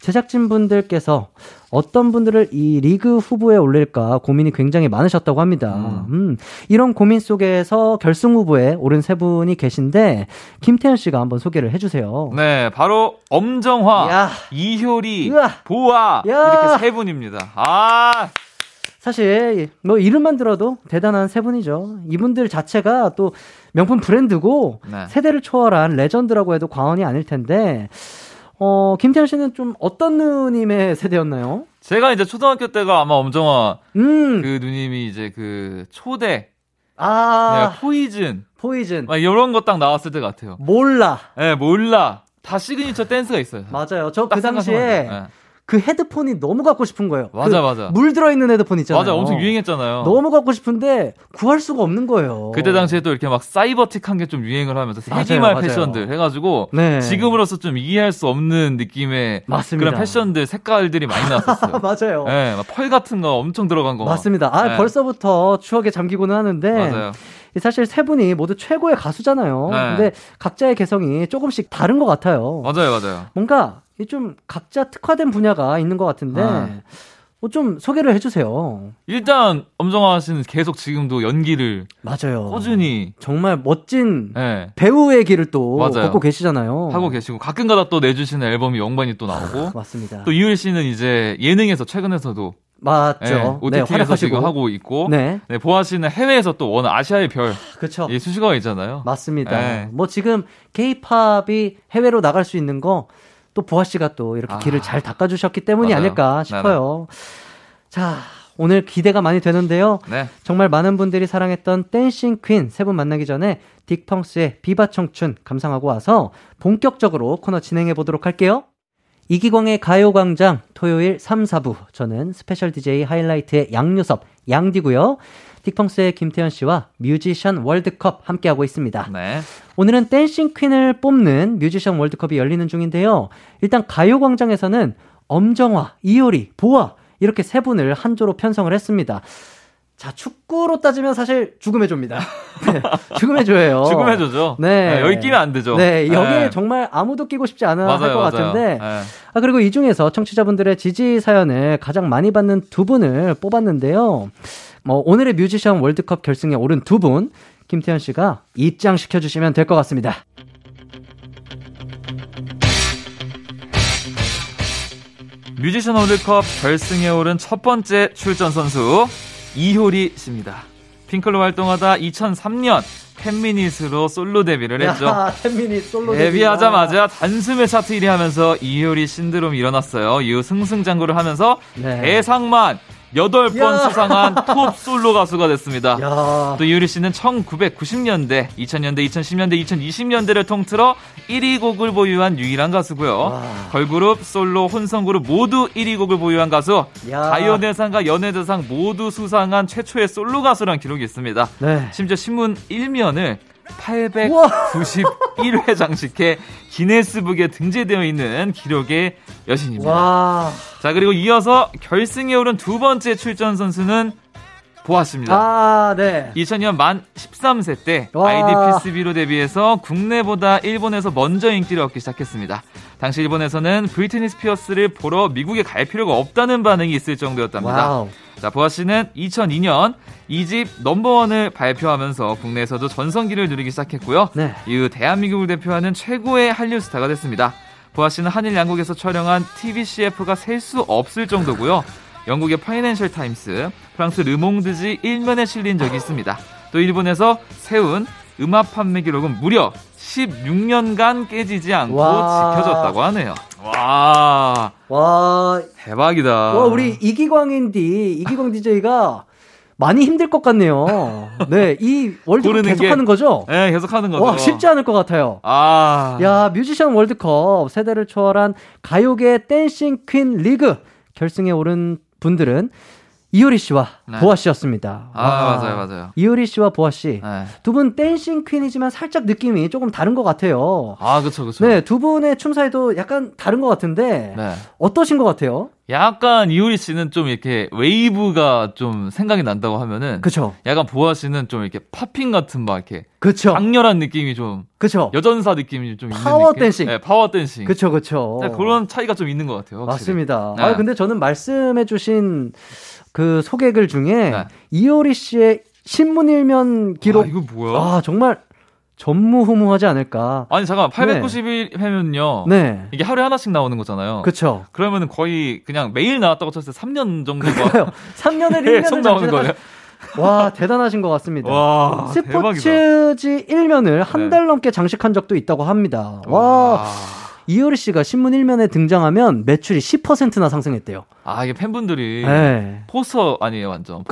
[0.00, 1.28] 제작진 분들께서
[1.70, 6.04] 어떤 분들을 이 리그 후보에 올릴까 고민이 굉장히 많으셨다고 합니다.
[6.08, 6.36] 음,
[6.68, 10.26] 이런 고민 속에서 결승 후보에 오른 세 분이 계신데
[10.62, 12.32] 김태현 씨가 한번 소개를 해주세요.
[12.34, 14.30] 네, 바로 엄정화, 야.
[14.50, 15.48] 이효리, 으아.
[15.64, 16.62] 보아 야.
[16.62, 17.50] 이렇게 세 분입니다.
[17.54, 18.30] 아,
[18.98, 22.00] 사실 뭐 이름만 들어도 대단한 세 분이죠.
[22.10, 23.32] 이분들 자체가 또
[23.72, 25.06] 명품 브랜드고 네.
[25.08, 27.88] 세대를 초월한 레전드라고 해도 과언이 아닐 텐데
[28.62, 31.64] 어 김태현 씨는 좀 어떤 누님의 세대였나요?
[31.80, 36.50] 제가 이제 초등학교 때가 아마 엄정화 음, 그 누님이 이제 그 초대,
[36.96, 40.56] 아 네, Poison Poison 막 이런 거 딱 나왔을 때 같아요.
[40.60, 42.22] 몰라 예, 몰라.
[42.42, 43.64] 다 시그니처 댄스가 있어요.
[43.70, 44.12] 맞아요.
[44.12, 44.74] 저딱그 당시에.
[45.10, 45.22] 예.
[45.70, 47.30] 그 헤드폰이 너무 갖고 싶은 거예요.
[47.32, 47.90] 맞아, 그 맞아.
[47.92, 49.00] 물 들어있는 헤드폰 있잖아요.
[49.00, 50.02] 맞아, 엄청 유행했잖아요.
[50.02, 52.50] 너무 갖고 싶은데 구할 수가 없는 거예요.
[52.52, 55.60] 그때 당시에 또 이렇게 막 사이버틱한 게 좀 유행을 하면서 세기말.
[55.60, 57.00] 패션들 해가지고 네.
[57.00, 59.90] 지금으로서 좀 이해할 수 없는 느낌의 맞습니다.
[59.90, 61.78] 그런 패션들 색깔들이 많이 나왔었어요.
[61.82, 62.24] 맞아요.
[62.26, 64.04] 네, 막펄 같은 거 엄청 들어간 거.
[64.04, 64.10] 막.
[64.10, 64.50] 맞습니다.
[64.52, 64.76] 아, 네.
[64.76, 67.12] 벌써부터 추억에 잠기고는 하는데 맞아요.
[67.58, 69.68] 사실 세 분이 모두 최고의 가수잖아요.
[69.70, 69.96] 네.
[69.96, 72.62] 근데 각자의 개성이 조금씩 다른 것 같아요.
[72.62, 73.26] 맞아요, 맞아요.
[73.34, 76.82] 뭔가 이좀 각자 특화된 분야가 있는 것 같은데 네.
[77.40, 78.92] 뭐좀 소개를 해주세요.
[79.06, 82.50] 일단 엄정화 씨는 계속 지금도 연기를 맞아요.
[82.50, 86.04] 꾸준히 정말 멋진 예, 배우의 길을 또 맞아요.
[86.04, 86.90] 걷고 계시잖아요.
[86.92, 90.24] 하고 계시고 가끔가다 또 내주시는 앨범이 영반이 또 나오고 맞습니다.
[90.24, 93.24] 또 이효리 씨는 이제 예능에서 최근에서도 맞죠.
[93.26, 94.16] 예, 네, OTT에서 활약하시고.
[94.16, 98.06] 지금 하고 있고 네, 네, 보아 씨는 해외에서 또 워낙 아시아의 별 그렇죠.
[98.10, 99.02] 예, 수식어가 있잖아요.
[99.04, 99.50] 맞습니다.
[99.58, 99.88] 네.
[99.92, 103.06] 뭐 지금 K-팝이 해외로 나갈 수 있는 거
[103.52, 104.58] 또 보아 씨가 또 이렇게 아.
[104.60, 106.00] 길을 잘 닦아 주셨기 때문이 맞아요.
[106.04, 107.08] 아닐까 싶어요.
[107.88, 108.18] 자,
[108.56, 109.98] 오늘 기대가 많이 되는데요.
[110.08, 110.28] 네.
[110.44, 116.30] 정말 많은 분들이 사랑했던 댄싱 퀸 세 분 만나기 전에 딕펑스의 Viva 청춘 감상하고 와서
[116.60, 118.62] 본격적으로 코너 진행해 보도록 할게요.
[119.30, 125.18] 이기광의 가요광장 토요일 3, 4부 저는 special DJ 하이라이트의 양요섭, 양디고요.
[125.62, 129.08] 딕펑스의 김태현 씨와 뮤지션 월드컵 함께하고 있습니다.
[129.12, 129.38] 네.
[129.76, 133.28] 오늘은 dancing queen을 뽑는 뮤지션 월드컵이 열리는 중인데요.
[133.60, 134.96] 일단 가요광장에서는
[135.28, 139.20] 엄정화, 이효리, 보아 이렇게 세 분을 한 조로 편성을 했습니다.
[140.00, 142.20] 자, 축구로 따지면 사실 죽음의 조입니다.
[142.72, 142.80] 네,
[143.18, 143.84] 죽음의 조예요.
[143.92, 144.56] 죽음의 조죠.
[144.58, 144.94] 네.
[144.94, 145.76] 네, 여기 끼면 안 되죠.
[145.76, 146.48] 네, 여기에 네.
[146.50, 148.18] 정말 아무도 끼고 싶지 않아 할 것.
[148.20, 148.78] 같은데.
[148.80, 149.02] 네.
[149.34, 154.30] 아, 그리고 이 중에서 청취자분들의 지지 사연을 가장 많이 받는 두 분을 뽑았는데요.
[154.84, 157.30] 뭐, 오늘의 뮤지션 월드컵 결승에 오른 두 분,
[157.68, 160.24] 김태현 씨가 입장시켜주시면 될 것 같습니다.
[165.60, 169.06] 뮤지션 월드컵 결승에 오른 첫 번째 출전 선수
[169.54, 170.64] 이효리 씨입니다.
[171.08, 172.82] 핑클로 활동하다 2003년
[173.16, 175.06] 팬미닛으로 솔로 데뷔를 했죠.
[175.06, 180.22] 야, 텐미니 솔로 데뷔하자마자 단숨에 차트 1위 하면서 이효리 신드롬이 일어났어요.
[180.22, 182.00] 이후 승승장구를 하면서 네.
[182.00, 182.78] 대상만
[183.14, 183.78] 8번 야.
[183.78, 185.98] 수상한 톱 솔로 가수가 됐습니다.
[186.00, 186.56] 야.
[186.58, 190.94] 또 이효리 씨는 1990년대, 2000년대, 2010년대, 2020년대를 통틀어
[191.28, 193.42] 1위 곡을 보유한 유일한 가수고요.
[193.72, 196.84] 걸그룹, 솔로, 혼성그룹 모두 1위 곡을 보유한 가수.
[197.10, 197.20] 야.
[197.22, 201.48] 가요대상과 연예대상 모두 수상한 최초의 솔로 가수란 기록이 있습니다.
[201.58, 201.88] 네.
[201.92, 203.38] 심지어 신문 1면을
[203.78, 206.38] 891회 장식해
[206.70, 209.16] 기네스북에 등재되어 있는 기록의
[209.48, 209.90] 여신입니다.
[209.90, 210.52] 와.
[210.82, 214.12] 자, 그리고 이어서 결승에 오른 두 번째 출전 선수는
[214.84, 215.34] 보았습니다.
[215.34, 216.32] 아, 네.
[216.36, 218.28] 2000년 만 13세 때 와.
[218.30, 222.62] IDPSB로 데뷔해서 국내보다 일본에서 먼저 인기를 얻기 시작했습니다.
[222.98, 227.88] 당시 일본에서는 브리트니 스피어스를 보러 미국에 갈 필요가 없다는 반응이 있을 정도였답니다.
[227.90, 228.08] 와우.
[228.40, 229.94] 자, 보아 씨는 2002년
[230.30, 234.30] 2집 넘버원을 발표하면서 국내에서도 전성기를 누리기 시작했고요.
[234.34, 234.54] 네.
[234.66, 237.52] 이후 대한민국을 대표하는 최고의 한류 스타가 됐습니다.
[237.92, 241.84] 보아 씨는 한일 양국에서 촬영한 TV CF가 셀 수 없을 정도고요.
[242.28, 246.38] 영국의 파이낸셜 타임스, 프랑스 르몽드지 1면에 실린 적이 있습니다.
[246.72, 248.06] 또 일본에서 세운
[248.40, 252.56] 음악 판매 기록은 무려 16년간 깨지지 않고 와.
[252.56, 253.34] 지켜졌다고 하네요.
[253.62, 256.30] 와, 와, 대박이다.
[256.54, 259.24] 와, 우리 이기광인 D, 이기광 DJ가
[259.76, 261.28] 많이 힘들 것 같네요.
[261.48, 263.44] 네, 이 월드컵 고르는 계속 게- 하는 거죠?
[263.48, 264.24] 네, 계속 하는 거죠.
[264.24, 265.40] 와, 쉽지 않을 것 같아요.
[265.42, 270.76] 아, 야, 뮤지션 월드컵 세대를 초월한 가요계 dancing queen 리그
[271.14, 272.70] 결승에 오른 분들은
[273.32, 274.18] 이효리 씨와 네.
[274.18, 275.10] 보아 씨였습니다.
[275.14, 275.56] 아, 와.
[275.56, 276.10] 맞아요, 맞아요.
[276.16, 277.20] 이효리 씨와 보아 씨.
[277.22, 277.44] 네.
[277.62, 280.96] 두분 dancing queen이지만 살짝 느낌이 조금 다른 것 같아요.
[280.98, 281.64] 아, 그쵸, 그쵸.
[281.66, 284.54] 네, 두 분의 춤 사위도 약간 다른 것 같은데 네.
[284.78, 285.70] 어떠신 것 같아요?
[285.88, 290.54] 약간 이효리 씨는 좀 이렇게 웨이브가 좀 생각이 난다고 하면은 그쵸?
[290.64, 293.52] 약간 보아 씨는 좀 이렇게 popping 같은 막 이렇게 그쵸?
[293.52, 295.10] 강렬한 느낌이 좀 그쵸?
[295.14, 296.52] 여전사 느낌이 좀 있는 power?
[296.52, 296.86] Dancing.
[296.86, 297.64] 네, power dancing.
[297.64, 298.38] 그쵸, 그쵸.
[298.40, 299.80] 네, 그런 차이가 좀 있는 것 같아요.
[299.84, 300.12] 확실히.
[300.12, 300.54] 맞습니다.
[300.56, 300.62] 네.
[300.62, 302.52] 아, 근데 저는 말씀해주신
[303.12, 304.44] 그 소개글 중에 네.
[304.70, 307.78] 이효리 씨의 신문 일면 기록 아, 이거 뭐야?
[307.78, 308.40] 아, 정말
[308.96, 310.46] 전무후무하지 않을까.
[310.50, 312.46] 아니 잠깐 891회면요.
[312.48, 312.86] 네.
[312.92, 314.20] 이게 하루에 하나씩 나오는 거잖아요.
[314.22, 314.66] 그쵸.
[314.72, 317.86] 그러면은 거의 그냥 매일 나왔다고 쳤을 때 3년 정도가 그러니까요.
[318.16, 319.52] 3년을 계속 1년을 나오는 거예요.
[320.18, 321.50] 와, 대단하신 것 같습니다.
[321.50, 322.60] 와, 대박이다.
[322.60, 324.30] 스포츠지 1면을 한 네.
[324.30, 326.20] 달 넘게 장식한 적도 있다고 합니다.
[326.26, 326.84] 와,
[327.50, 331.04] 이효리 씨가 신문 1면에 등장하면 매출이 10%나 상승했대요.
[331.24, 332.84] 아 이게 팬분들이 네.
[332.86, 334.04] 포스터 아니에요 완전.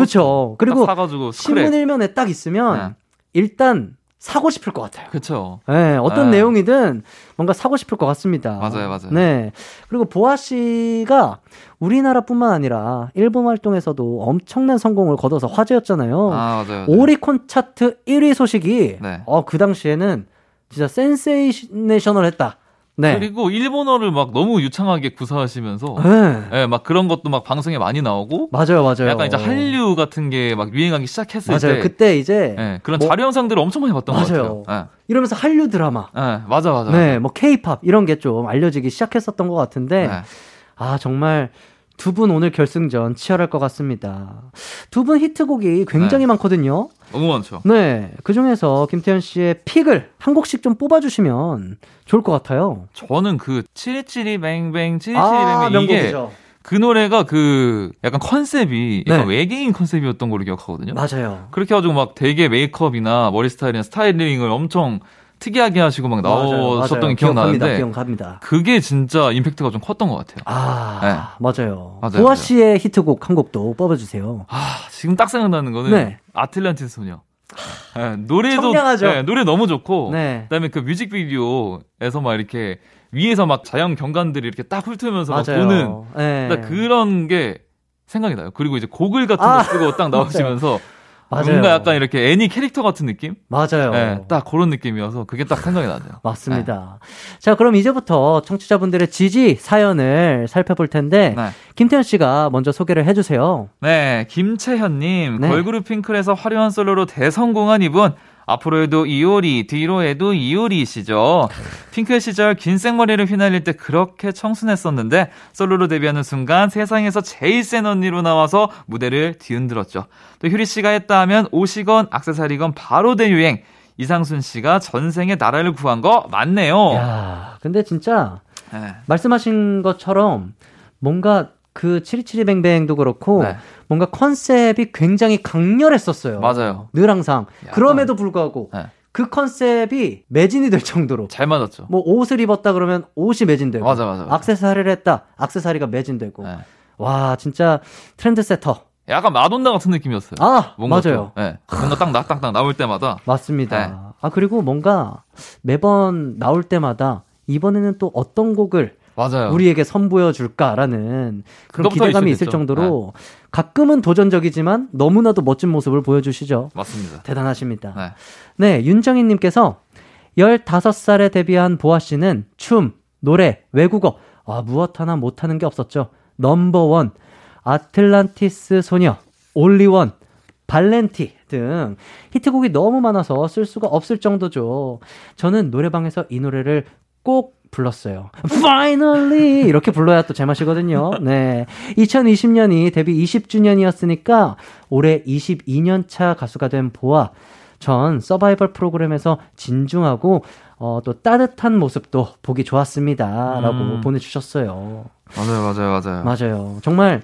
[0.50, 1.86] 딱 그리고 사가지고 신문 스크랩.
[1.86, 2.94] 1면에 딱 있으면 네.
[3.34, 5.06] 일단 사고 싶을 것 같아요.
[5.12, 5.60] 그쵸.
[5.68, 6.38] 네, 어떤 네.
[6.38, 7.02] 내용이든
[7.36, 8.56] 뭔가 사고 싶을 것 같습니다.
[8.56, 9.10] 맞아요, 맞아요.
[9.12, 9.52] 네.
[9.88, 11.38] 그리고 보아 씨가
[11.78, 16.32] 우리나라뿐만 아니라 일본 활동에서도 엄청난 성공을 거둬서 화제였잖아요.
[16.32, 16.86] 아 맞아요.
[16.86, 16.86] 맞아요.
[16.88, 19.22] 오리콘 차트 1위 소식이 네.
[19.26, 20.26] 어, 그 당시에는
[20.70, 22.56] 진짜 센세이셔널 했다.
[23.00, 23.14] 네.
[23.14, 26.42] 그리고 일본어를 막 너무 유창하게 구사하시면서 네.
[26.62, 29.08] 예, 막 그런 것도 막 방송에 많이 나오고 맞아요, 맞아요.
[29.08, 31.76] 약간 이제 한류 같은 게 막 유행하기 시작했을 맞아요.
[31.76, 34.62] 때 그때 이제 예, 그런 뭐- 자료 영상들을 엄청 많이 봤던 것 맞아요.
[34.64, 34.88] 같아요.
[35.06, 36.90] 이러면서 한류 드라마, 예, 예, 맞아 맞아.
[36.90, 40.12] 네, 뭐 케이팝 이런 게 좀 알려지기 시작했었던 것 같은데 네.
[40.74, 41.50] 아, 정말
[41.98, 44.42] 두 분 오늘 결승전 치열할 것 같습니다.
[44.90, 46.26] 두 분 히트곡이 굉장히 네.
[46.28, 46.88] 많거든요.
[47.12, 47.60] 너무 많죠.
[47.64, 48.12] 네.
[48.24, 52.86] 그 중에서 김태현 씨의 pick을 한 곡씩 좀 뽑아주시면 좋을 것 같아요.
[52.94, 56.32] 저는 그 Chitty Chitty Bang Bang Chitty Chitty 아, Bang Bang 이게 명곡이죠.
[56.62, 59.36] 그 노래가 그 약간 컨셉이 약간 네.
[59.36, 60.92] 외계인 컨셉이었던 걸로 기억하거든요.
[60.94, 61.48] 맞아요.
[61.50, 65.00] 그렇게 해가지고 막 되게 메이크업이나 머리 스타일이나 스타일링을 엄청
[65.38, 67.14] 특이하게 하시고 막 나오셨던 게.
[67.14, 68.38] 기억나는데 기억합니다.
[68.42, 70.42] 그게 진짜 임팩트가 좀 컸던 것 같아요.
[70.44, 71.98] 아, 맞아요.
[72.00, 72.34] 맞아요, 보아.
[72.34, 74.46] 씨의 히트곡 한 곡도 뽑아주세요.
[74.48, 76.18] 아, 지금 딱 생각나는 거는 네.
[76.34, 77.20] 아틀란티스 소녀.
[77.98, 78.72] 예, 노래도.
[79.04, 80.42] 예, 노래 너무 좋고 네.
[80.48, 82.78] 그다음에 그 뮤직비디오에서 막 이렇게
[83.10, 85.44] 위에서 막 자연 경관들이 이렇게 딱 훑으면서 막.
[85.46, 86.48] 보는 네.
[86.48, 87.58] 나 그런 게
[88.06, 88.50] 생각이 나요.
[88.52, 90.78] 그리고 이제 고글 같은 거 아, 쓰고 딱 나오시면서
[91.30, 91.46] 맞아요.
[91.46, 93.34] 뭔가 약간 이렇게 애니 캐릭터 같은 느낌?
[93.48, 93.92] 맞아요.
[93.94, 96.20] 예, 딱 그런 느낌이어서 그게 딱 생각이 나네요.
[96.24, 96.98] 맞습니다.
[97.38, 101.48] 자, 그럼 이제부터 청취자분들의 지지 사연을 살펴볼 텐데, 네.
[101.76, 103.68] 김태현 씨가 먼저 소개를 해주세요.
[103.80, 105.48] 네, 김채현님, 네.
[105.48, 108.14] 걸그룹 핑클에서 화려한 솔로로 대성공한 이분,
[108.48, 111.48] 앞으로에도 이효리, 뒤로에도 이효리시죠.
[111.92, 118.22] 핑클 시절 긴 생머리를 휘날릴 때 그렇게 청순했었는데, 솔로로 데뷔하는 순간 세상에서 제일 센 언니로
[118.22, 120.06] 나와서 무대를 뒤흔들었죠.
[120.40, 123.62] 또 효리 씨가 했다 하면 옷이건 악세사리건 바로 대유행.
[123.98, 126.94] 이상순 씨가 전생에 나라를 구한 거 맞네요.
[126.94, 128.40] 야 근데 진짜,
[128.72, 128.94] 네.
[129.06, 130.54] 말씀하신 것처럼,
[131.00, 133.56] 뭔가 그 치리치리뱅뱅도 그렇고, 네.
[133.86, 136.40] 뭔가 컨셉이 굉장히 강렬했었어요.
[136.40, 136.88] 맞아요.
[136.92, 137.46] 늘 항상.
[137.62, 138.86] 약간- 그럼에도 불구하고, 네.
[139.12, 141.28] 그 컨셉이 매진이 될 정도로.
[141.28, 141.86] 잘 맞았죠.
[141.88, 144.34] 뭐 옷을 입었다 그러면 옷이 매진되고 맞아, 맞아, 맞아.
[144.36, 146.58] 액세서리를 했다 액세서리가 매진되고 네.
[146.98, 147.80] 와 진짜
[148.16, 150.34] 트렌드세터 약간 마돈나 같은 느낌이었어요.
[150.40, 151.32] 아, 뭔가 맞아요.
[151.36, 151.58] 또, 예.
[151.72, 153.86] 뭔가 딱 낙딱딱 나올 때마다 맞습니다.
[153.86, 153.94] 네.
[154.20, 155.22] 아, 그리고 뭔가
[155.62, 159.50] 매번 나올 때마다 이번에는 또 어떤 곡을 맞아요.
[159.50, 162.30] 우리에게 선보여 줄까라는 그런 기대감이.
[162.30, 163.14] 있을 정도로
[163.50, 166.70] 가끔은 도전적이지만 너무나도 멋진 모습을 보여주시죠.
[166.72, 167.22] 맞습니다.
[167.24, 168.14] 대단하십니다.
[168.56, 168.78] 네.
[168.78, 169.80] 네, 윤정희님께서
[170.38, 176.10] 15살에 데뷔한 보아 씨는 춤, 노래, 외국어, 아, 무엇 하나 못하는 게 없었죠.
[176.36, 177.10] 넘버원,
[177.64, 179.16] 아틀란티스 소녀,
[179.54, 180.12] 올리원,
[180.68, 181.96] 발렌티 등
[182.32, 185.00] 히트곡이 너무 많아서 쓸 수가 없을 정도죠.
[185.34, 186.84] 저는 노래방에서 이 노래를
[187.28, 188.30] 꼭 불렀어요.
[188.50, 189.68] Finally!
[189.68, 191.10] 이렇게 불러야 또 제맛이거든요.
[191.20, 191.66] 네.
[191.98, 194.56] 2020년이 데뷔 20주년이었으니까
[194.88, 197.28] 올해 22년 차 가수가 된 보아.
[197.80, 200.42] 전 서바이벌 프로그램에서 진중하고
[200.78, 203.60] 어, 또 따뜻한 모습도 보기 좋았습니다.
[203.60, 204.00] 라고 음.
[204.00, 205.04] 보내주셨어요.
[205.36, 206.24] 맞아요, 맞아요, 맞아요.
[206.24, 206.78] 맞아요.
[206.80, 207.20] 정말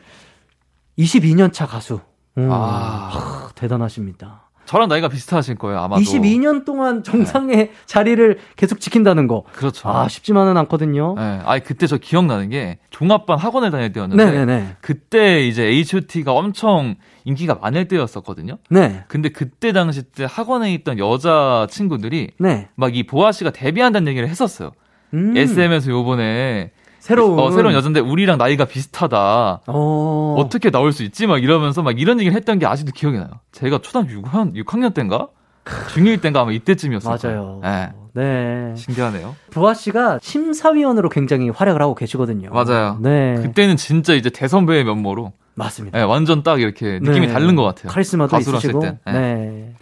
[0.98, 2.00] 22년 차 가수.
[2.36, 3.08] 음, 아.
[3.10, 4.43] 하, 대단하십니다.
[4.66, 6.00] 저랑 나이가 비슷하실 거예요, 아마도.
[6.02, 9.44] 22년 동안 정상의 자리를 계속 지킨다는 거.
[9.52, 9.88] 그렇죠.
[9.88, 11.14] 아, 쉽지만은 않거든요.
[11.16, 11.40] 네.
[11.44, 14.76] 아니, 그때 저 기억나는 게 종합반 학원을 다닐 때였는데 네네네.
[14.80, 18.58] 그때 이제 H.O.T.가 엄청 인기가 많을 때였었거든요.
[18.70, 19.04] 네.
[19.08, 22.68] 근데 그때 당시 때 학원에 있던 여자 친구들이 네.
[22.76, 24.70] 막 이 보아 씨가 데뷔한다는 얘기를 했었어요.
[25.14, 26.70] 음, SM에서 요번에
[27.04, 27.38] 새로운.
[27.38, 29.60] 어, 새로운 여잔데 우리랑 나이가 비슷하다.
[29.66, 30.36] 어.
[30.38, 30.48] 어.
[30.50, 31.26] 떻게 나올 수 있지?
[31.26, 33.28] 막 이러면서 막 이런 얘기를 했던 게 아직도 기억이 나요.
[33.52, 35.28] 제가 초등학교 6학년, 6학년 때인가?
[35.64, 37.18] 중1 때인가 아마 이때쯤이었어요.
[37.22, 37.60] 맞아요.
[37.62, 37.90] 네.
[38.14, 38.74] 네.
[38.76, 39.36] 신기하네요.
[39.50, 42.48] 부아 씨가 심사위원으로 굉장히 활약을 하고 계시거든요.
[42.50, 42.98] 맞아요.
[43.02, 43.34] 네.
[43.34, 45.98] 그때는 진짜 이제 대선배의 면모로 맞습니다.
[45.98, 47.32] 네, 완전 딱 이렇게 느낌이 네.
[47.34, 47.92] 다른 것 같아요.
[47.92, 48.80] 카리스마도 있으시고.
[48.80, 48.98] 네.
[49.04, 49.74] 네.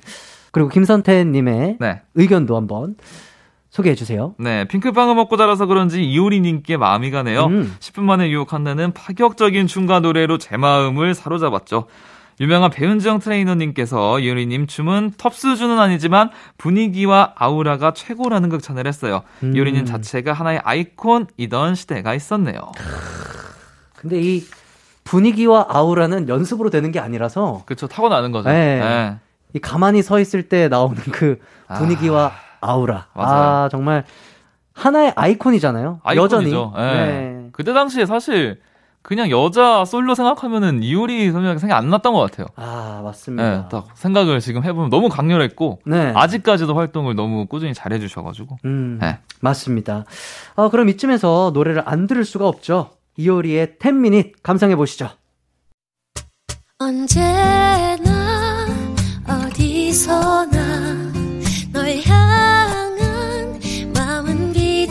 [0.51, 2.01] 그리고 김선태님의 네.
[2.17, 2.97] 의견도 한번
[3.73, 4.35] 소개해 주세요.
[4.39, 7.47] 네, 핑크빵을 먹고 자라서 그런지 이효리님께 마음이 가네요.
[7.47, 7.75] 음.
[7.81, 11.87] 10분 만에 유혹한다는 파격적인 춤과 노래로 제 마음을 사로잡았죠.
[12.41, 19.23] 유명한 배은정 트레이너님께서 이효리님 춤은 텁스주는 아니지만 분위기와 아우라가 최고라는 극찬을 했어요.
[19.43, 19.57] 음.
[19.57, 22.73] 이효리님 자체가 하나의 아이콘이던 시대가 있었네요.
[23.97, 24.45] 근데 이
[25.05, 28.51] 분위기와 아우라는 연습으로 되는 게 아니라서 그쵸, 타고나는 거죠.
[28.51, 28.81] 네.
[28.81, 29.17] 네.
[29.55, 31.39] 이 가만히 서 있을 때 나오는 그
[31.79, 33.65] 분위기와 아, 우라 맞아요.
[33.65, 34.05] 아, 정말
[34.73, 36.01] 하나의 아이콘이잖아요.
[36.17, 36.47] 여전히.
[36.47, 36.75] 아이콘이죠.
[36.79, 36.83] 예.
[36.83, 37.49] 네.
[37.53, 38.61] 그때 당시에 사실
[39.03, 42.47] 그냥 여자 솔로 생각하면은 이효리 선배가 생각이 안 났던 것 같아요.
[42.57, 43.69] 아, 네, 맞습니다.
[43.69, 46.13] 딱 생각을 지금 해보면 너무 강렬했고 네.
[46.15, 49.19] 아직까지도 활동을 너무 꾸준히 잘 해주셔가지고 음, 네.
[49.41, 50.05] 맞습니다.
[50.55, 52.91] 어, 그럼 이쯤에서 노래를 안 들을 수가 없죠.
[53.17, 55.11] 이효리의 10미닛 감상해 보시죠.
[56.79, 58.67] 언제나
[59.27, 61.13] 어디서나
[61.73, 62.42] 널 마음은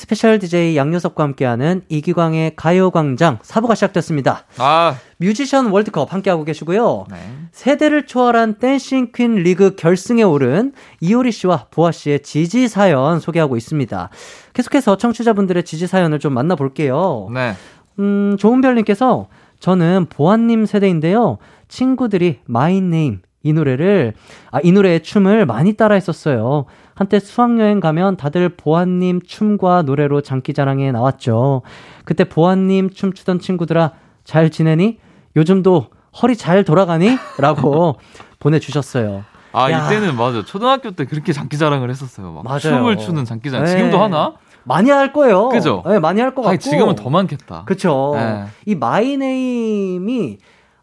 [0.00, 4.46] special DJ 양요섭과 함께하는 이기광의 가요광장 4부가 시작됐습니다.
[4.56, 7.04] 아 뮤지션 월드컵 함께하고 계시고요.
[7.10, 7.18] 네.
[7.52, 14.08] 세대를 초월한 dancing queen 리그 결승에 오른 이효리 씨와 보아 씨의 지지 사연 소개하고 있습니다.
[14.54, 17.28] 계속해서 청취자분들의 지지 사연을 좀 만나볼게요.
[17.34, 17.52] 네.
[17.98, 21.36] 음, 좋은별님께서 저는 보아님 세대인데요.
[21.68, 24.14] 친구들이 My Name 이 노래를
[24.50, 26.66] 아, 이 노래의 춤을 많이 따라 했었어요.
[26.94, 31.62] 한때 수학여행 가면 다들 보아님 춤과 노래로 장기자랑에 나왔죠.
[32.04, 33.92] 그때 보아님 춤추던 친구들아
[34.24, 34.98] 잘 지내니?
[35.36, 35.86] 요즘도
[36.22, 37.16] 허리 잘 돌아가니?
[37.38, 37.96] 라고
[38.40, 39.24] 보내주셨어요.
[39.52, 39.86] 아 야.
[39.86, 42.32] 이때는 맞아 초등학교 때 그렇게 장기자랑을 했었어요.
[42.32, 42.58] 막 맞아요.
[42.60, 43.70] 춤을 추는 장기자랑 네.
[43.70, 44.34] 지금도 하나?
[44.64, 45.48] 많이 할 거예요.
[45.48, 45.82] 그죠?
[45.86, 46.54] 네, 많이 할 것 같고.
[46.54, 47.64] 아 지금은 더 많겠다.
[47.64, 48.12] 그쵸.
[48.16, 48.44] 네.
[48.66, 50.38] 이 My Name이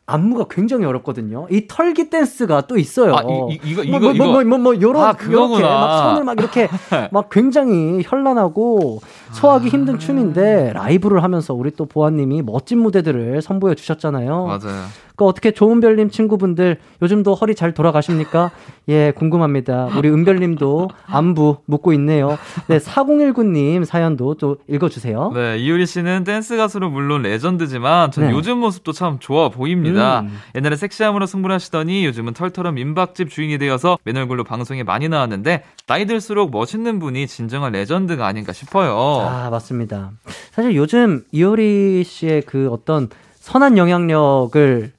[0.10, 1.48] 안무가 굉장히 어렵거든요.
[1.52, 3.14] 이 털기 댄스가 또 있어요.
[3.14, 5.68] 아 이, 이, 이거 뭐, 이거 뭐, 이거 뭐, 뭐, 뭐, 요런, 아, 요렇게 그거구나.
[5.68, 6.70] 막 손을 막 이렇게
[7.12, 9.02] 막 굉장히 현란하고
[9.32, 9.98] 소화하기 힘든 아.
[9.98, 14.46] 춤인데 라이브를 하면서 우리 또 보아님이 멋진 무대들을 선보여 주셨잖아요.
[14.46, 14.86] 맞아요.
[15.18, 18.52] 그 어떻게 좋은별님 친구분들 요즘도 허리 잘 돌아가십니까?
[18.88, 19.90] 예, 궁금합니다.
[19.98, 22.38] 우리 은별님도 안부 묻고 있네요.
[22.68, 25.32] 네, 4019님 사연도 또 읽어주세요.
[25.34, 28.32] 네, 이효리 씨는 댄스 가수로 물론 레전드지만 전 네.
[28.32, 30.20] 요즘 모습도 참 좋아 보입니다.
[30.20, 30.38] 음.
[30.54, 36.06] 옛날에 섹시함으로 승부를 하시더니 요즘은 털털한 민박집 주인이 되어서 맨 얼굴로 방송에 많이 나왔는데 나이
[36.06, 39.17] 들수록 멋있는 분이 진정한 레전드가 아닌가 싶어요.
[39.22, 40.12] 아, 맞습니다.
[40.52, 44.92] 사실 요즘 이효리 씨의 그 어떤 선한 영향력을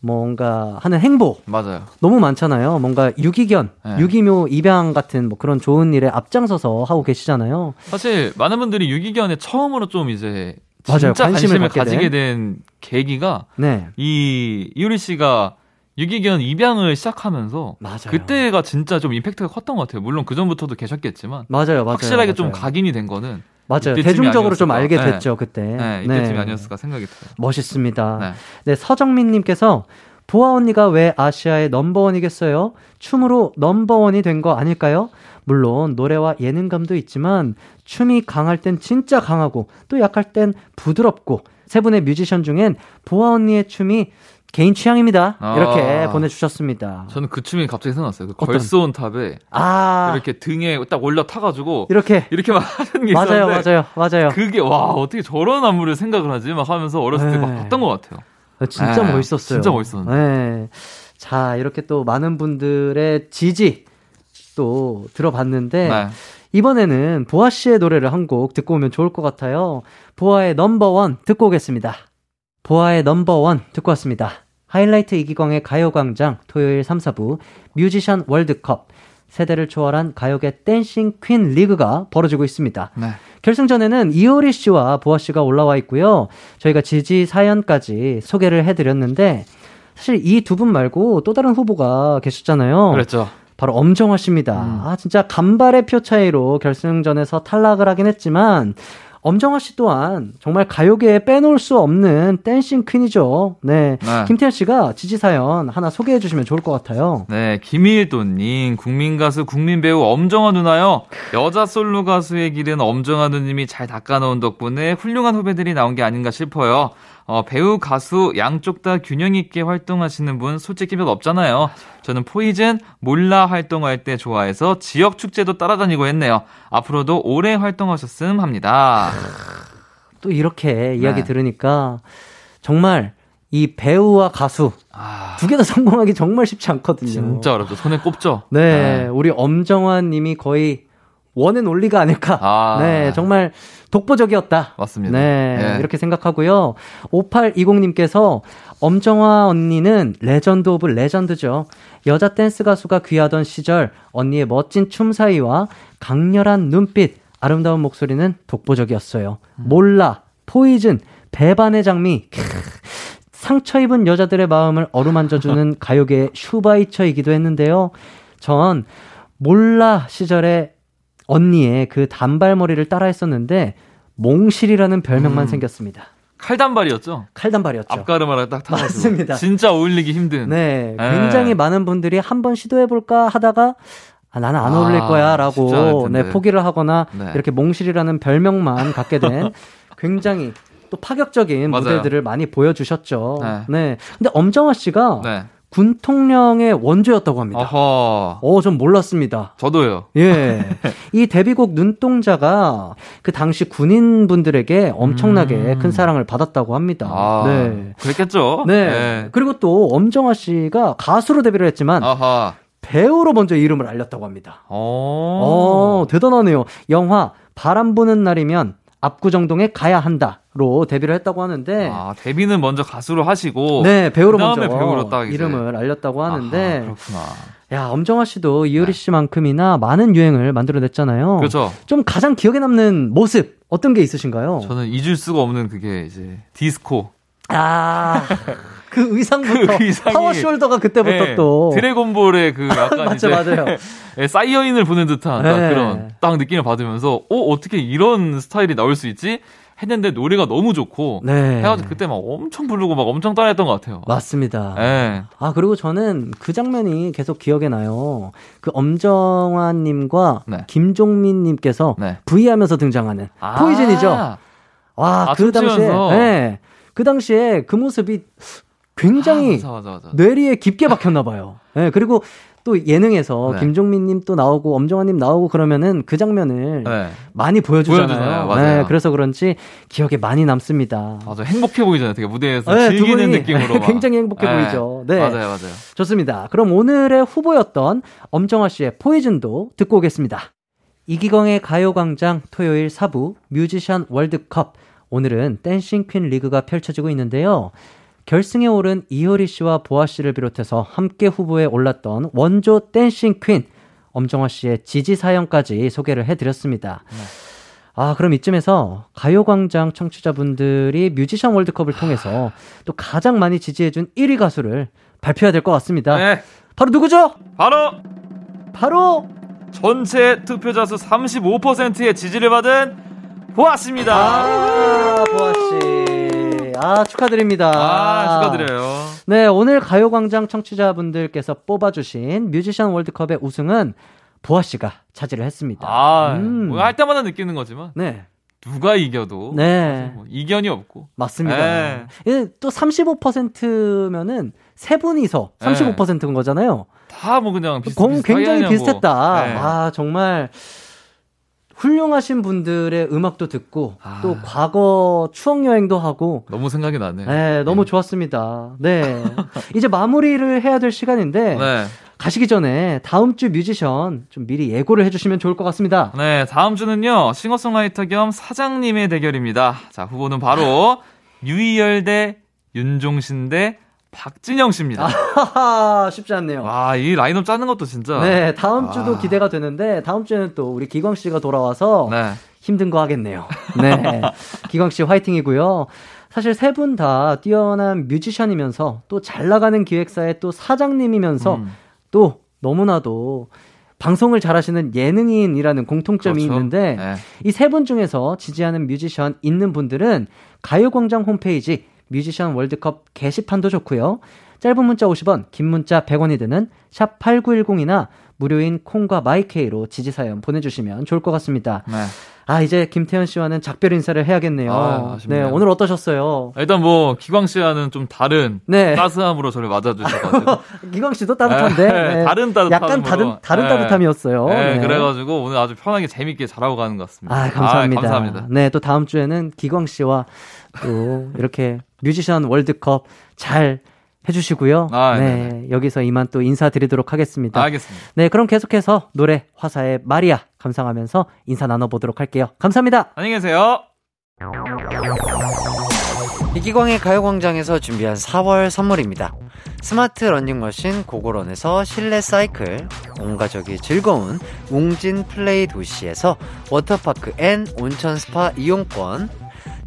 [0.00, 1.84] 뭔가 하는 행보 맞아요.
[2.00, 2.80] 너무 많잖아요.
[2.80, 3.98] 뭔가 유기견, 네.
[4.00, 7.74] 유기묘 입양 같은 뭐 그런 좋은 일에 앞장서서 하고 계시잖아요.
[7.84, 10.56] 사실 많은 분들이 유기견에 처음으로 좀 이제
[10.88, 10.98] 맞아요.
[10.98, 13.86] 진짜 관심을 관심을, 갖게 가지게 된 계기가 네.
[13.96, 15.54] 이 이효리 씨가
[15.98, 17.98] 유기견 입양을 시작하면서 맞아요.
[18.08, 20.00] 그때가 진짜 좀 임팩트가 컸던 것 같아요.
[20.02, 21.90] 물론 그 전부터도 계셨겠지만 맞아요, 맞아요.
[21.90, 22.62] 확실하게 좀 맞아요.
[22.62, 23.94] 각인이 된 거는 맞아요.
[23.94, 25.18] 대중적으로 좀 알게 아니었을까.
[25.18, 25.62] 됐죠, 그때.
[25.62, 27.34] 네, 이때쯤이 아니었을까 생각이 들어요.
[27.38, 28.18] 멋있습니다.
[28.20, 28.32] 네.
[28.64, 29.84] 네, 서정민님께서
[30.26, 32.72] 보아 언니가 왜 아시아의 넘버원이겠어요?
[32.98, 35.10] 춤으로 넘버원이 된 거 아닐까요?
[35.44, 42.02] 물론 노래와 예능감도 있지만 춤이 강할 땐 진짜 강하고 또 약할 땐 부드럽고 세 분의
[42.02, 44.10] 뮤지션 중엔 보아 언니의 춤이
[44.52, 45.36] 개인 취향입니다.
[45.40, 45.56] 아.
[45.56, 47.06] 이렇게 보내주셨습니다.
[47.08, 48.28] 저는 그 춤이 갑자기 생각났어요.
[48.28, 48.34] 그?
[48.46, 53.70] 걸스온 탑에 아 이렇게 등에 딱 올라 타가지고 이렇게 이렇게 막 하는 게 맞아요, 있었는데
[53.70, 54.28] 맞아요, 맞아요.
[54.28, 57.56] 그게 와 어떻게 저런 안무를 생각을 하지 막 하면서 어렸을 때막 네.
[57.62, 58.20] 봤던 것 같아요.
[58.68, 59.60] 진짜 네, 멋있었어요.
[59.60, 60.14] 진짜 멋있었는데.
[60.16, 60.68] 네.
[61.16, 63.86] 자, 이렇게 또 많은 분들의 지지
[64.54, 66.06] 또 들어봤는데 네.
[66.52, 69.82] 이번에는 보아 씨의 노래를 한 곡 듣고 오면 좋을 것 같아요.
[70.16, 71.94] 보아의 넘버원 듣고 오겠습니다.
[72.62, 74.30] 보아의 넘버원 듣고 왔습니다.
[74.66, 77.38] 하이라이트 이기광의 가요광장 토요일 3, 4부
[77.74, 78.88] 뮤지션 월드컵
[79.28, 82.90] 세대를 초월한 가요계 dancing queen 리그가 벌어지고 있습니다.
[82.96, 83.06] 네.
[83.42, 86.28] 결승전에는 이효리 씨와 보아 씨가 올라와 있고요.
[86.58, 89.44] 저희가 지지 사연까지 소개를 해드렸는데
[89.94, 92.92] 사실 이 두 분 말고 또 다른 후보가 계셨잖아요.
[92.92, 93.28] 그랬죠.
[93.56, 94.54] 바로 엄정화 씨입니다.
[94.54, 98.74] 아, 진짜 간발의 표 차이로 결승전에서 탈락을 하긴 했지만,
[99.22, 103.56] 엄정화 씨 또한 정말 가요계에 빼놓을 수 없는 댄싱 퀸이죠.
[103.62, 103.96] 네.
[104.02, 104.24] 네.
[104.26, 107.24] 김태현 씨가 지지 사연 하나 소개해 주시면 좋을 것 같아요.
[107.28, 111.02] 네, 김일도님, 국민 가수, 국민 배우 엄정화 누나요.
[111.34, 116.90] 여자 솔로 가수의 길은 엄정화 누님이 잘 닦아놓은 덕분에 훌륭한 후배들이 나온 게 아닌가 싶어요.
[117.24, 121.70] 어, 배우, 가수 양쪽 다 균형 있게 활동하시는 분 솔직히 몇 없잖아요.
[122.02, 126.42] 저는 Poison 몰라 활동할 때 좋아해서 지역 축제도 따라다니고 했네요.
[126.70, 129.12] 앞으로도 오래 활동하셨음 합니다.
[130.20, 131.24] 또 이렇게 이야기 네.
[131.24, 131.98] 들으니까
[132.60, 133.14] 정말
[133.50, 137.10] 이 배우와 가수 아, 두개 다 성공하기 정말 쉽지 않거든요.
[137.10, 137.74] 진짜 어렵죠.
[137.74, 138.44] 손에 꼽죠.
[138.50, 140.86] 네, 우리 엄정화 님이 거의
[141.34, 142.38] one and only가 아닐까.
[142.42, 142.78] 아.
[142.80, 143.52] 네, 정말
[143.90, 144.74] 독보적이었다.
[144.76, 145.18] 맞습니다.
[145.18, 145.76] 네, 네.
[145.78, 146.74] 이렇게 생각하고요.
[147.10, 148.42] 5820님께서
[148.80, 151.66] 엄정화 언니는 legend of legend죠.
[152.06, 155.68] 여자 댄스 가수가 귀하던 시절 언니의 멋진 춤사위와
[156.00, 159.38] 강렬한 눈빛, 아름다운 목소리는 독보적이었어요.
[159.56, 162.26] 몰라, Poison, 배반의 장미.
[162.30, 162.40] 크,
[163.32, 167.90] 상처 입은 여자들의 마음을 어루만져주는 가요계의 슈바이처이기도 했는데요.
[168.38, 168.84] 전
[169.38, 170.71] 몰라 시절에
[171.32, 173.74] 언니의 그 단발머리를 따라 했었는데
[174.16, 175.48] 몽실이라는 별명만 음.
[175.48, 176.04] 생겼습니다.
[176.38, 177.26] 칼단발이었죠.
[177.34, 177.86] 칼단발이었죠.
[178.00, 178.98] 앞가르마를 딱 타가지고.
[178.98, 179.34] 맞습니다.
[179.36, 180.48] 진짜 어울리기 힘든.
[180.48, 181.10] 네, 네.
[181.10, 183.76] 굉장히 많은 분들이 한번 시도해볼까 하다가
[184.32, 186.08] 아, 나는 안 어울릴 아, 거야 쉽지 않을 라고.
[186.10, 187.30] 네, 포기를 하거나 네.
[187.34, 189.52] 이렇게 몽실이라는 별명만 갖게 된
[189.98, 190.52] 굉장히
[190.90, 191.84] 또 파격적인 맞아요.
[191.84, 193.38] 무대들을 많이 보여주셨죠.
[193.40, 193.60] 네.
[193.68, 193.96] 네.
[194.18, 195.44] 근데 엄정화 씨가 네.
[195.72, 197.62] 군 통령의 원조였다고 합니다.
[197.62, 198.40] 어허.
[198.42, 199.54] 어, 전 몰랐습니다.
[199.56, 200.04] 저도요.
[200.18, 200.64] 예.
[201.12, 205.78] 이 데뷔곡 눈동자가 그 당시 군인분들에게 엄청나게 음.
[205.78, 207.08] 큰 사랑을 받았다고 합니다.
[207.10, 207.94] 아, 네.
[207.98, 208.64] 그랬겠죠.
[208.66, 209.28] 네.
[209.32, 212.54] 그리고 또 엄정화 씨가 가수로 데뷔를 했지만 아하.
[212.82, 214.64] 배우로 먼저 이름을 알렸다고 합니다.
[214.68, 216.02] 어.
[216.02, 216.66] 어, 대단하네요.
[216.90, 223.82] 영화 바람 부는 날이면 압구정동에 가야 한다로 데뷔를 했다고 하는데 아, 데뷔는 먼저 가수로 하시고.
[223.82, 225.34] 네, 배우로 먼저 배우로 딱 이제.
[225.34, 227.18] 이름을 알렸다고 하는데 아하, 그렇구나.
[227.72, 228.92] 야, 엄정화 씨도 이효리 네.
[228.92, 231.38] 씨만큼이나 많은 유행을 만들어냈잖아요.
[231.38, 231.72] 그렇죠.
[231.86, 234.60] 좀 가장 기억에 남는 모습 어떤 게 있으신가요?
[234.68, 237.10] 저는 잊을 수가 없는 그게 이제 디스코.
[237.48, 238.22] 아,
[238.92, 243.64] 그 의상부터 그 의상이- power shoulder가 그때부터 네, 또 드래곤볼의 그 약간 맞죠, 이제 맞아요.
[244.18, 245.68] 예, 사이어인을 보는 듯한 딱 네.
[245.70, 249.40] 그런 딱 느낌을 받으면서 어 어떻게 이런 스타일이 나올 수 있지
[249.82, 251.58] 했는데 노래가 너무 좋고 네.
[251.58, 254.02] 해가지고 그때 막 엄청 부르고 막 엄청 따라했던 것 같아요.
[254.06, 254.74] 맞습니다.
[254.78, 255.22] 예.
[255.38, 258.30] 아, 그리고 저는 그 장면이 계속 기억에 나요.
[258.60, 260.58] 그 엄정화님과 네.
[260.66, 262.18] 김종민님께서 네.
[262.26, 263.54] V 하면서 등장하는 아.
[263.56, 264.36] 포이즌이죠.
[264.96, 265.88] 와, 아, 그 당시에.
[265.88, 266.58] 네.
[266.94, 268.22] 그 당시에 그 모습이
[269.02, 270.10] 굉장히 아, 맞아 맞아 맞아.
[270.14, 271.56] 뇌리에 깊게 박혔나 봐요.
[271.74, 272.22] 네, 그리고
[272.64, 273.60] 또 예능에서 네.
[273.60, 277.08] 김종민님 또 나오고 엄정화님 나오고 그러면은 그 장면을 네.
[277.32, 278.06] 많이 보여주잖아요.
[278.06, 278.46] 보여주잖아요.
[278.46, 278.78] 맞아요.
[278.78, 279.56] 네, 그래서 그런지
[279.88, 281.18] 기억에 많이 남습니다.
[281.26, 282.14] 맞아 행복해 보이잖아요.
[282.14, 283.86] 되게 무대에서 네, 두 즐기는 느낌으로 막.
[283.86, 284.62] 굉장히 행복해 네.
[284.62, 285.04] 보이죠.
[285.08, 285.18] 네.
[285.18, 285.72] 맞아요 맞아요.
[285.96, 286.46] 좋습니다.
[286.52, 290.52] 그럼 오늘의 후보였던 엄정화 씨의 Poison도 듣고 오겠습니다.
[291.06, 294.74] 이기광의 가요광장 토요일 4부 뮤지션 월드컵.
[295.10, 297.72] 오늘은 dancing queen 리그가 펼쳐지고 있는데요.
[298.26, 303.66] 결승에 오른 이효리 씨와 보아 씨를 비롯해서 함께 후보에 올랐던 원조 dancing queen
[304.12, 307.02] 엄정화 씨의 지지 사연까지 소개를 해드렸습니다.
[307.94, 312.52] 아, 그럼 이쯤에서 가요광장 청취자분들이 뮤지션 월드컵을 통해서
[312.84, 314.88] 또 가장 많이 지지해준 1위 가수를
[315.20, 316.16] 발표해야 될 것 같습니다.
[316.16, 316.42] 네.
[316.76, 317.34] 바로 누구죠?
[317.56, 317.92] 바로
[318.72, 319.28] 바로
[319.72, 322.96] 전체 투표자 수 35%의 지지를 받은
[323.54, 324.14] 보았습니다.
[324.14, 326.21] 아, 보아 씨.
[326.80, 327.70] 아, 축하드립니다.
[327.74, 328.82] 아, 축하드려요.
[329.26, 333.94] 네, 오늘 가요광장 청취자분들께서 뽑아주신 뮤지션 월드컵의 우승은
[334.42, 335.86] 보아 씨가 차지를 했습니다.
[335.88, 336.68] 아, 음.
[336.68, 338.24] 뭐할 때마다 느끼는 거지만 네,
[338.60, 340.10] 누가 이겨도 네.
[340.14, 341.56] 뭐 이견이 없고 맞습니다.
[341.56, 342.06] 네.
[342.26, 346.86] 예, 또 35%면은 세 분이서 35%인 거잖아요.
[347.08, 348.68] 다 뭐 그냥 비슷, 공 굉장히.
[348.68, 349.46] 비슷했다.
[349.46, 349.54] 네.
[349.56, 350.48] 아, 정말
[351.82, 354.20] 훌륭하신 분들의 음악도 듣고 아.
[354.22, 357.24] 또 과거 추억 여행도 하고 너무 생각이 나네.
[357.24, 358.76] 네, 너무 좋았습니다.
[358.78, 359.24] 네.
[359.74, 361.84] 이제 마무리를 해야 될 시간인데 네.
[362.18, 366.12] 가시기 전에 다음 주 뮤지션 좀 미리 예고를 해주시면 좋을 것 같습니다.
[366.16, 369.74] 네, 다음 주는요, 싱어송라이터 겸 사장님의 대결입니다.
[369.90, 371.02] 자, 후보는 바로
[371.44, 372.36] 유이열 대
[372.76, 373.78] 윤종신 대
[374.12, 375.06] 박진영 씨입니다.
[375.06, 376.62] 하하, 쉽지 않네요.
[376.62, 378.20] 와, 이 라인업 짜는 것도 진짜.
[378.20, 379.18] 네, 다음 주도 아.
[379.18, 382.32] 기대가 되는데 다음 주에는 또 우리 기광 씨가 돌아와서 네.
[382.60, 383.46] 힘든 거 하겠네요.
[383.80, 384.20] 네.
[384.68, 385.86] 기광 씨 화이팅이고요.
[386.30, 391.72] 사실 세 분 다 뛰어난 뮤지션이면서 또 잘 나가는 기획사의 또 사장님이면서 음.
[392.10, 393.48] 또 너무나도
[393.98, 396.54] 방송을 잘하시는 예능인이라는 공통점이 그렇죠.
[396.54, 397.14] 있는데 네.
[397.44, 400.26] 이 세 분 중에서 지지하는 뮤지션 있는 분들은
[400.60, 404.20] 가요광장 홈페이지 뮤지션 월드컵 게시판도 좋고요.
[404.60, 408.06] 짧은 문자 50원, 긴 문자 100원이 드는 샵 8910이나
[408.36, 411.82] 무료인 콩과 마이케이로 지지사연 보내주시면 좋을 것 같습니다.
[411.88, 411.94] 네.
[412.46, 414.72] 아, 이제 김태현 씨와는 작별 인사를 해야겠네요.
[414.72, 415.18] 아.
[415.26, 416.52] 네, 오늘 어떠셨어요?
[416.56, 418.94] 일단 뭐, 기광 씨와는 좀 다른 네.
[418.94, 420.58] 따스함으로 저를 맞아주셔가지고.
[420.92, 421.92] 기광 씨도 따뜻한데.
[421.92, 422.24] 네, 네.
[422.24, 422.70] 다른 따뜻함으로.
[422.72, 423.68] 약간 다른, 다른 네.
[423.68, 424.46] 따뜻함이었어요.
[424.48, 424.80] 네, 네.
[424.80, 427.34] 그래가지고 오늘 아주 편하게 재밌게 잘하고 가는 것 같습니다.
[427.34, 428.00] 아, 감사합니다.
[428.00, 428.46] 아, 감사합니다.
[428.50, 430.26] 네, 또 다음 주에는 기광 씨와
[430.82, 433.04] 또 이렇게 뮤지션 월드컵
[433.36, 433.80] 잘
[434.28, 434.88] 해주시고요.
[434.92, 435.70] 아, 네, 네네.
[435.70, 437.60] 여기서 이만 또 인사드리도록 하겠습니다.
[437.62, 438.06] 알겠습니다.
[438.14, 442.48] 네, 그럼 계속해서 노래 화사의 마리아 감상하면서 인사 나눠보도록 할게요.
[442.58, 443.12] 감사합니다.
[443.16, 443.80] 안녕히 계세요.
[446.54, 449.34] 이기광의 가요광장에서 준비한 4월 선물입니다.
[449.80, 452.88] 스마트 러닝머신 고고런에서 실내 사이클,
[453.20, 454.38] 온 가족이 즐거운
[454.70, 456.36] 웅진 플레이 도시에서
[456.70, 459.30] 워터파크 and 온천 스파 이용권,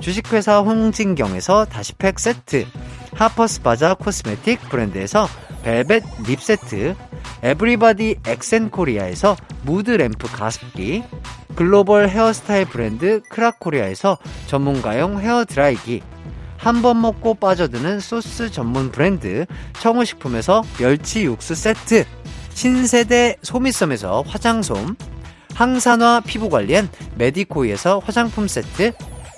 [0.00, 2.66] 주식회사 홍진경에서 다시팩 세트,
[3.14, 5.26] 하퍼스바자 코스메틱 브랜드에서
[5.62, 6.94] 벨벳 lip 세트,
[7.42, 11.02] 에브리바디 엑센코리아에서 무드 램프 가습기,
[11.54, 16.02] 글로벌 헤어스타일 브랜드 크라코리아에서 전문가용 헤어 드라이기,
[16.58, 19.46] 한 번 먹고 빠져드는 소스 전문 브랜드
[19.80, 22.04] 청우식품에서 멸치 육수 세트,
[22.54, 24.96] 신세대 소미섬에서 화장솜,
[25.54, 28.92] 항산화 피부관리엔 메디코이에서 화장품 세트,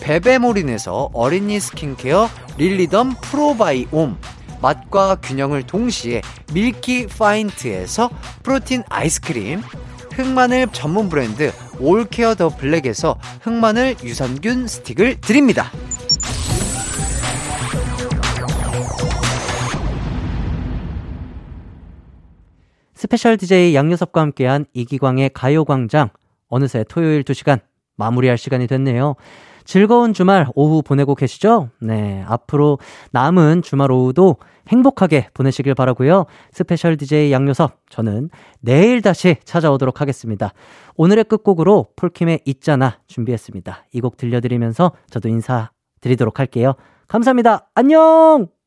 [0.00, 4.16] 베베모린에서 어린이 스킨케어 릴리덤 프로바이옴,
[4.60, 6.22] 맛과 균형을 동시에
[6.52, 8.10] 밀키 파인트에서
[8.42, 9.60] protein 아이스크림,
[10.12, 15.70] 흑마늘 전문 브랜드 올케어 더 블랙에서 흑마늘 유산균 스틱을 드립니다.
[22.94, 26.10] 스페셜 DJ 양요섭과 함께한 이기광의 가요광장.
[26.48, 27.60] 어느새 토요일 2시간
[27.94, 29.14] 마무리할 시간이 됐네요.
[29.68, 31.68] 즐거운 주말 오후 보내고 계시죠?
[31.82, 32.24] 네.
[32.26, 32.78] 앞으로
[33.12, 34.36] 남은 주말 오후도
[34.68, 36.24] 행복하게 보내시길 바라고요.
[36.52, 40.54] 스페셜 DJ 양요섭, 저는 내일 다시 찾아오도록 하겠습니다.
[40.96, 43.84] 오늘의 끝곡으로 폴킴의 있잖아 준비했습니다.
[43.92, 46.72] 이 곡 들려드리면서 저도 인사드리도록 할게요.
[47.06, 47.68] 감사합니다.
[47.74, 48.57] 안녕!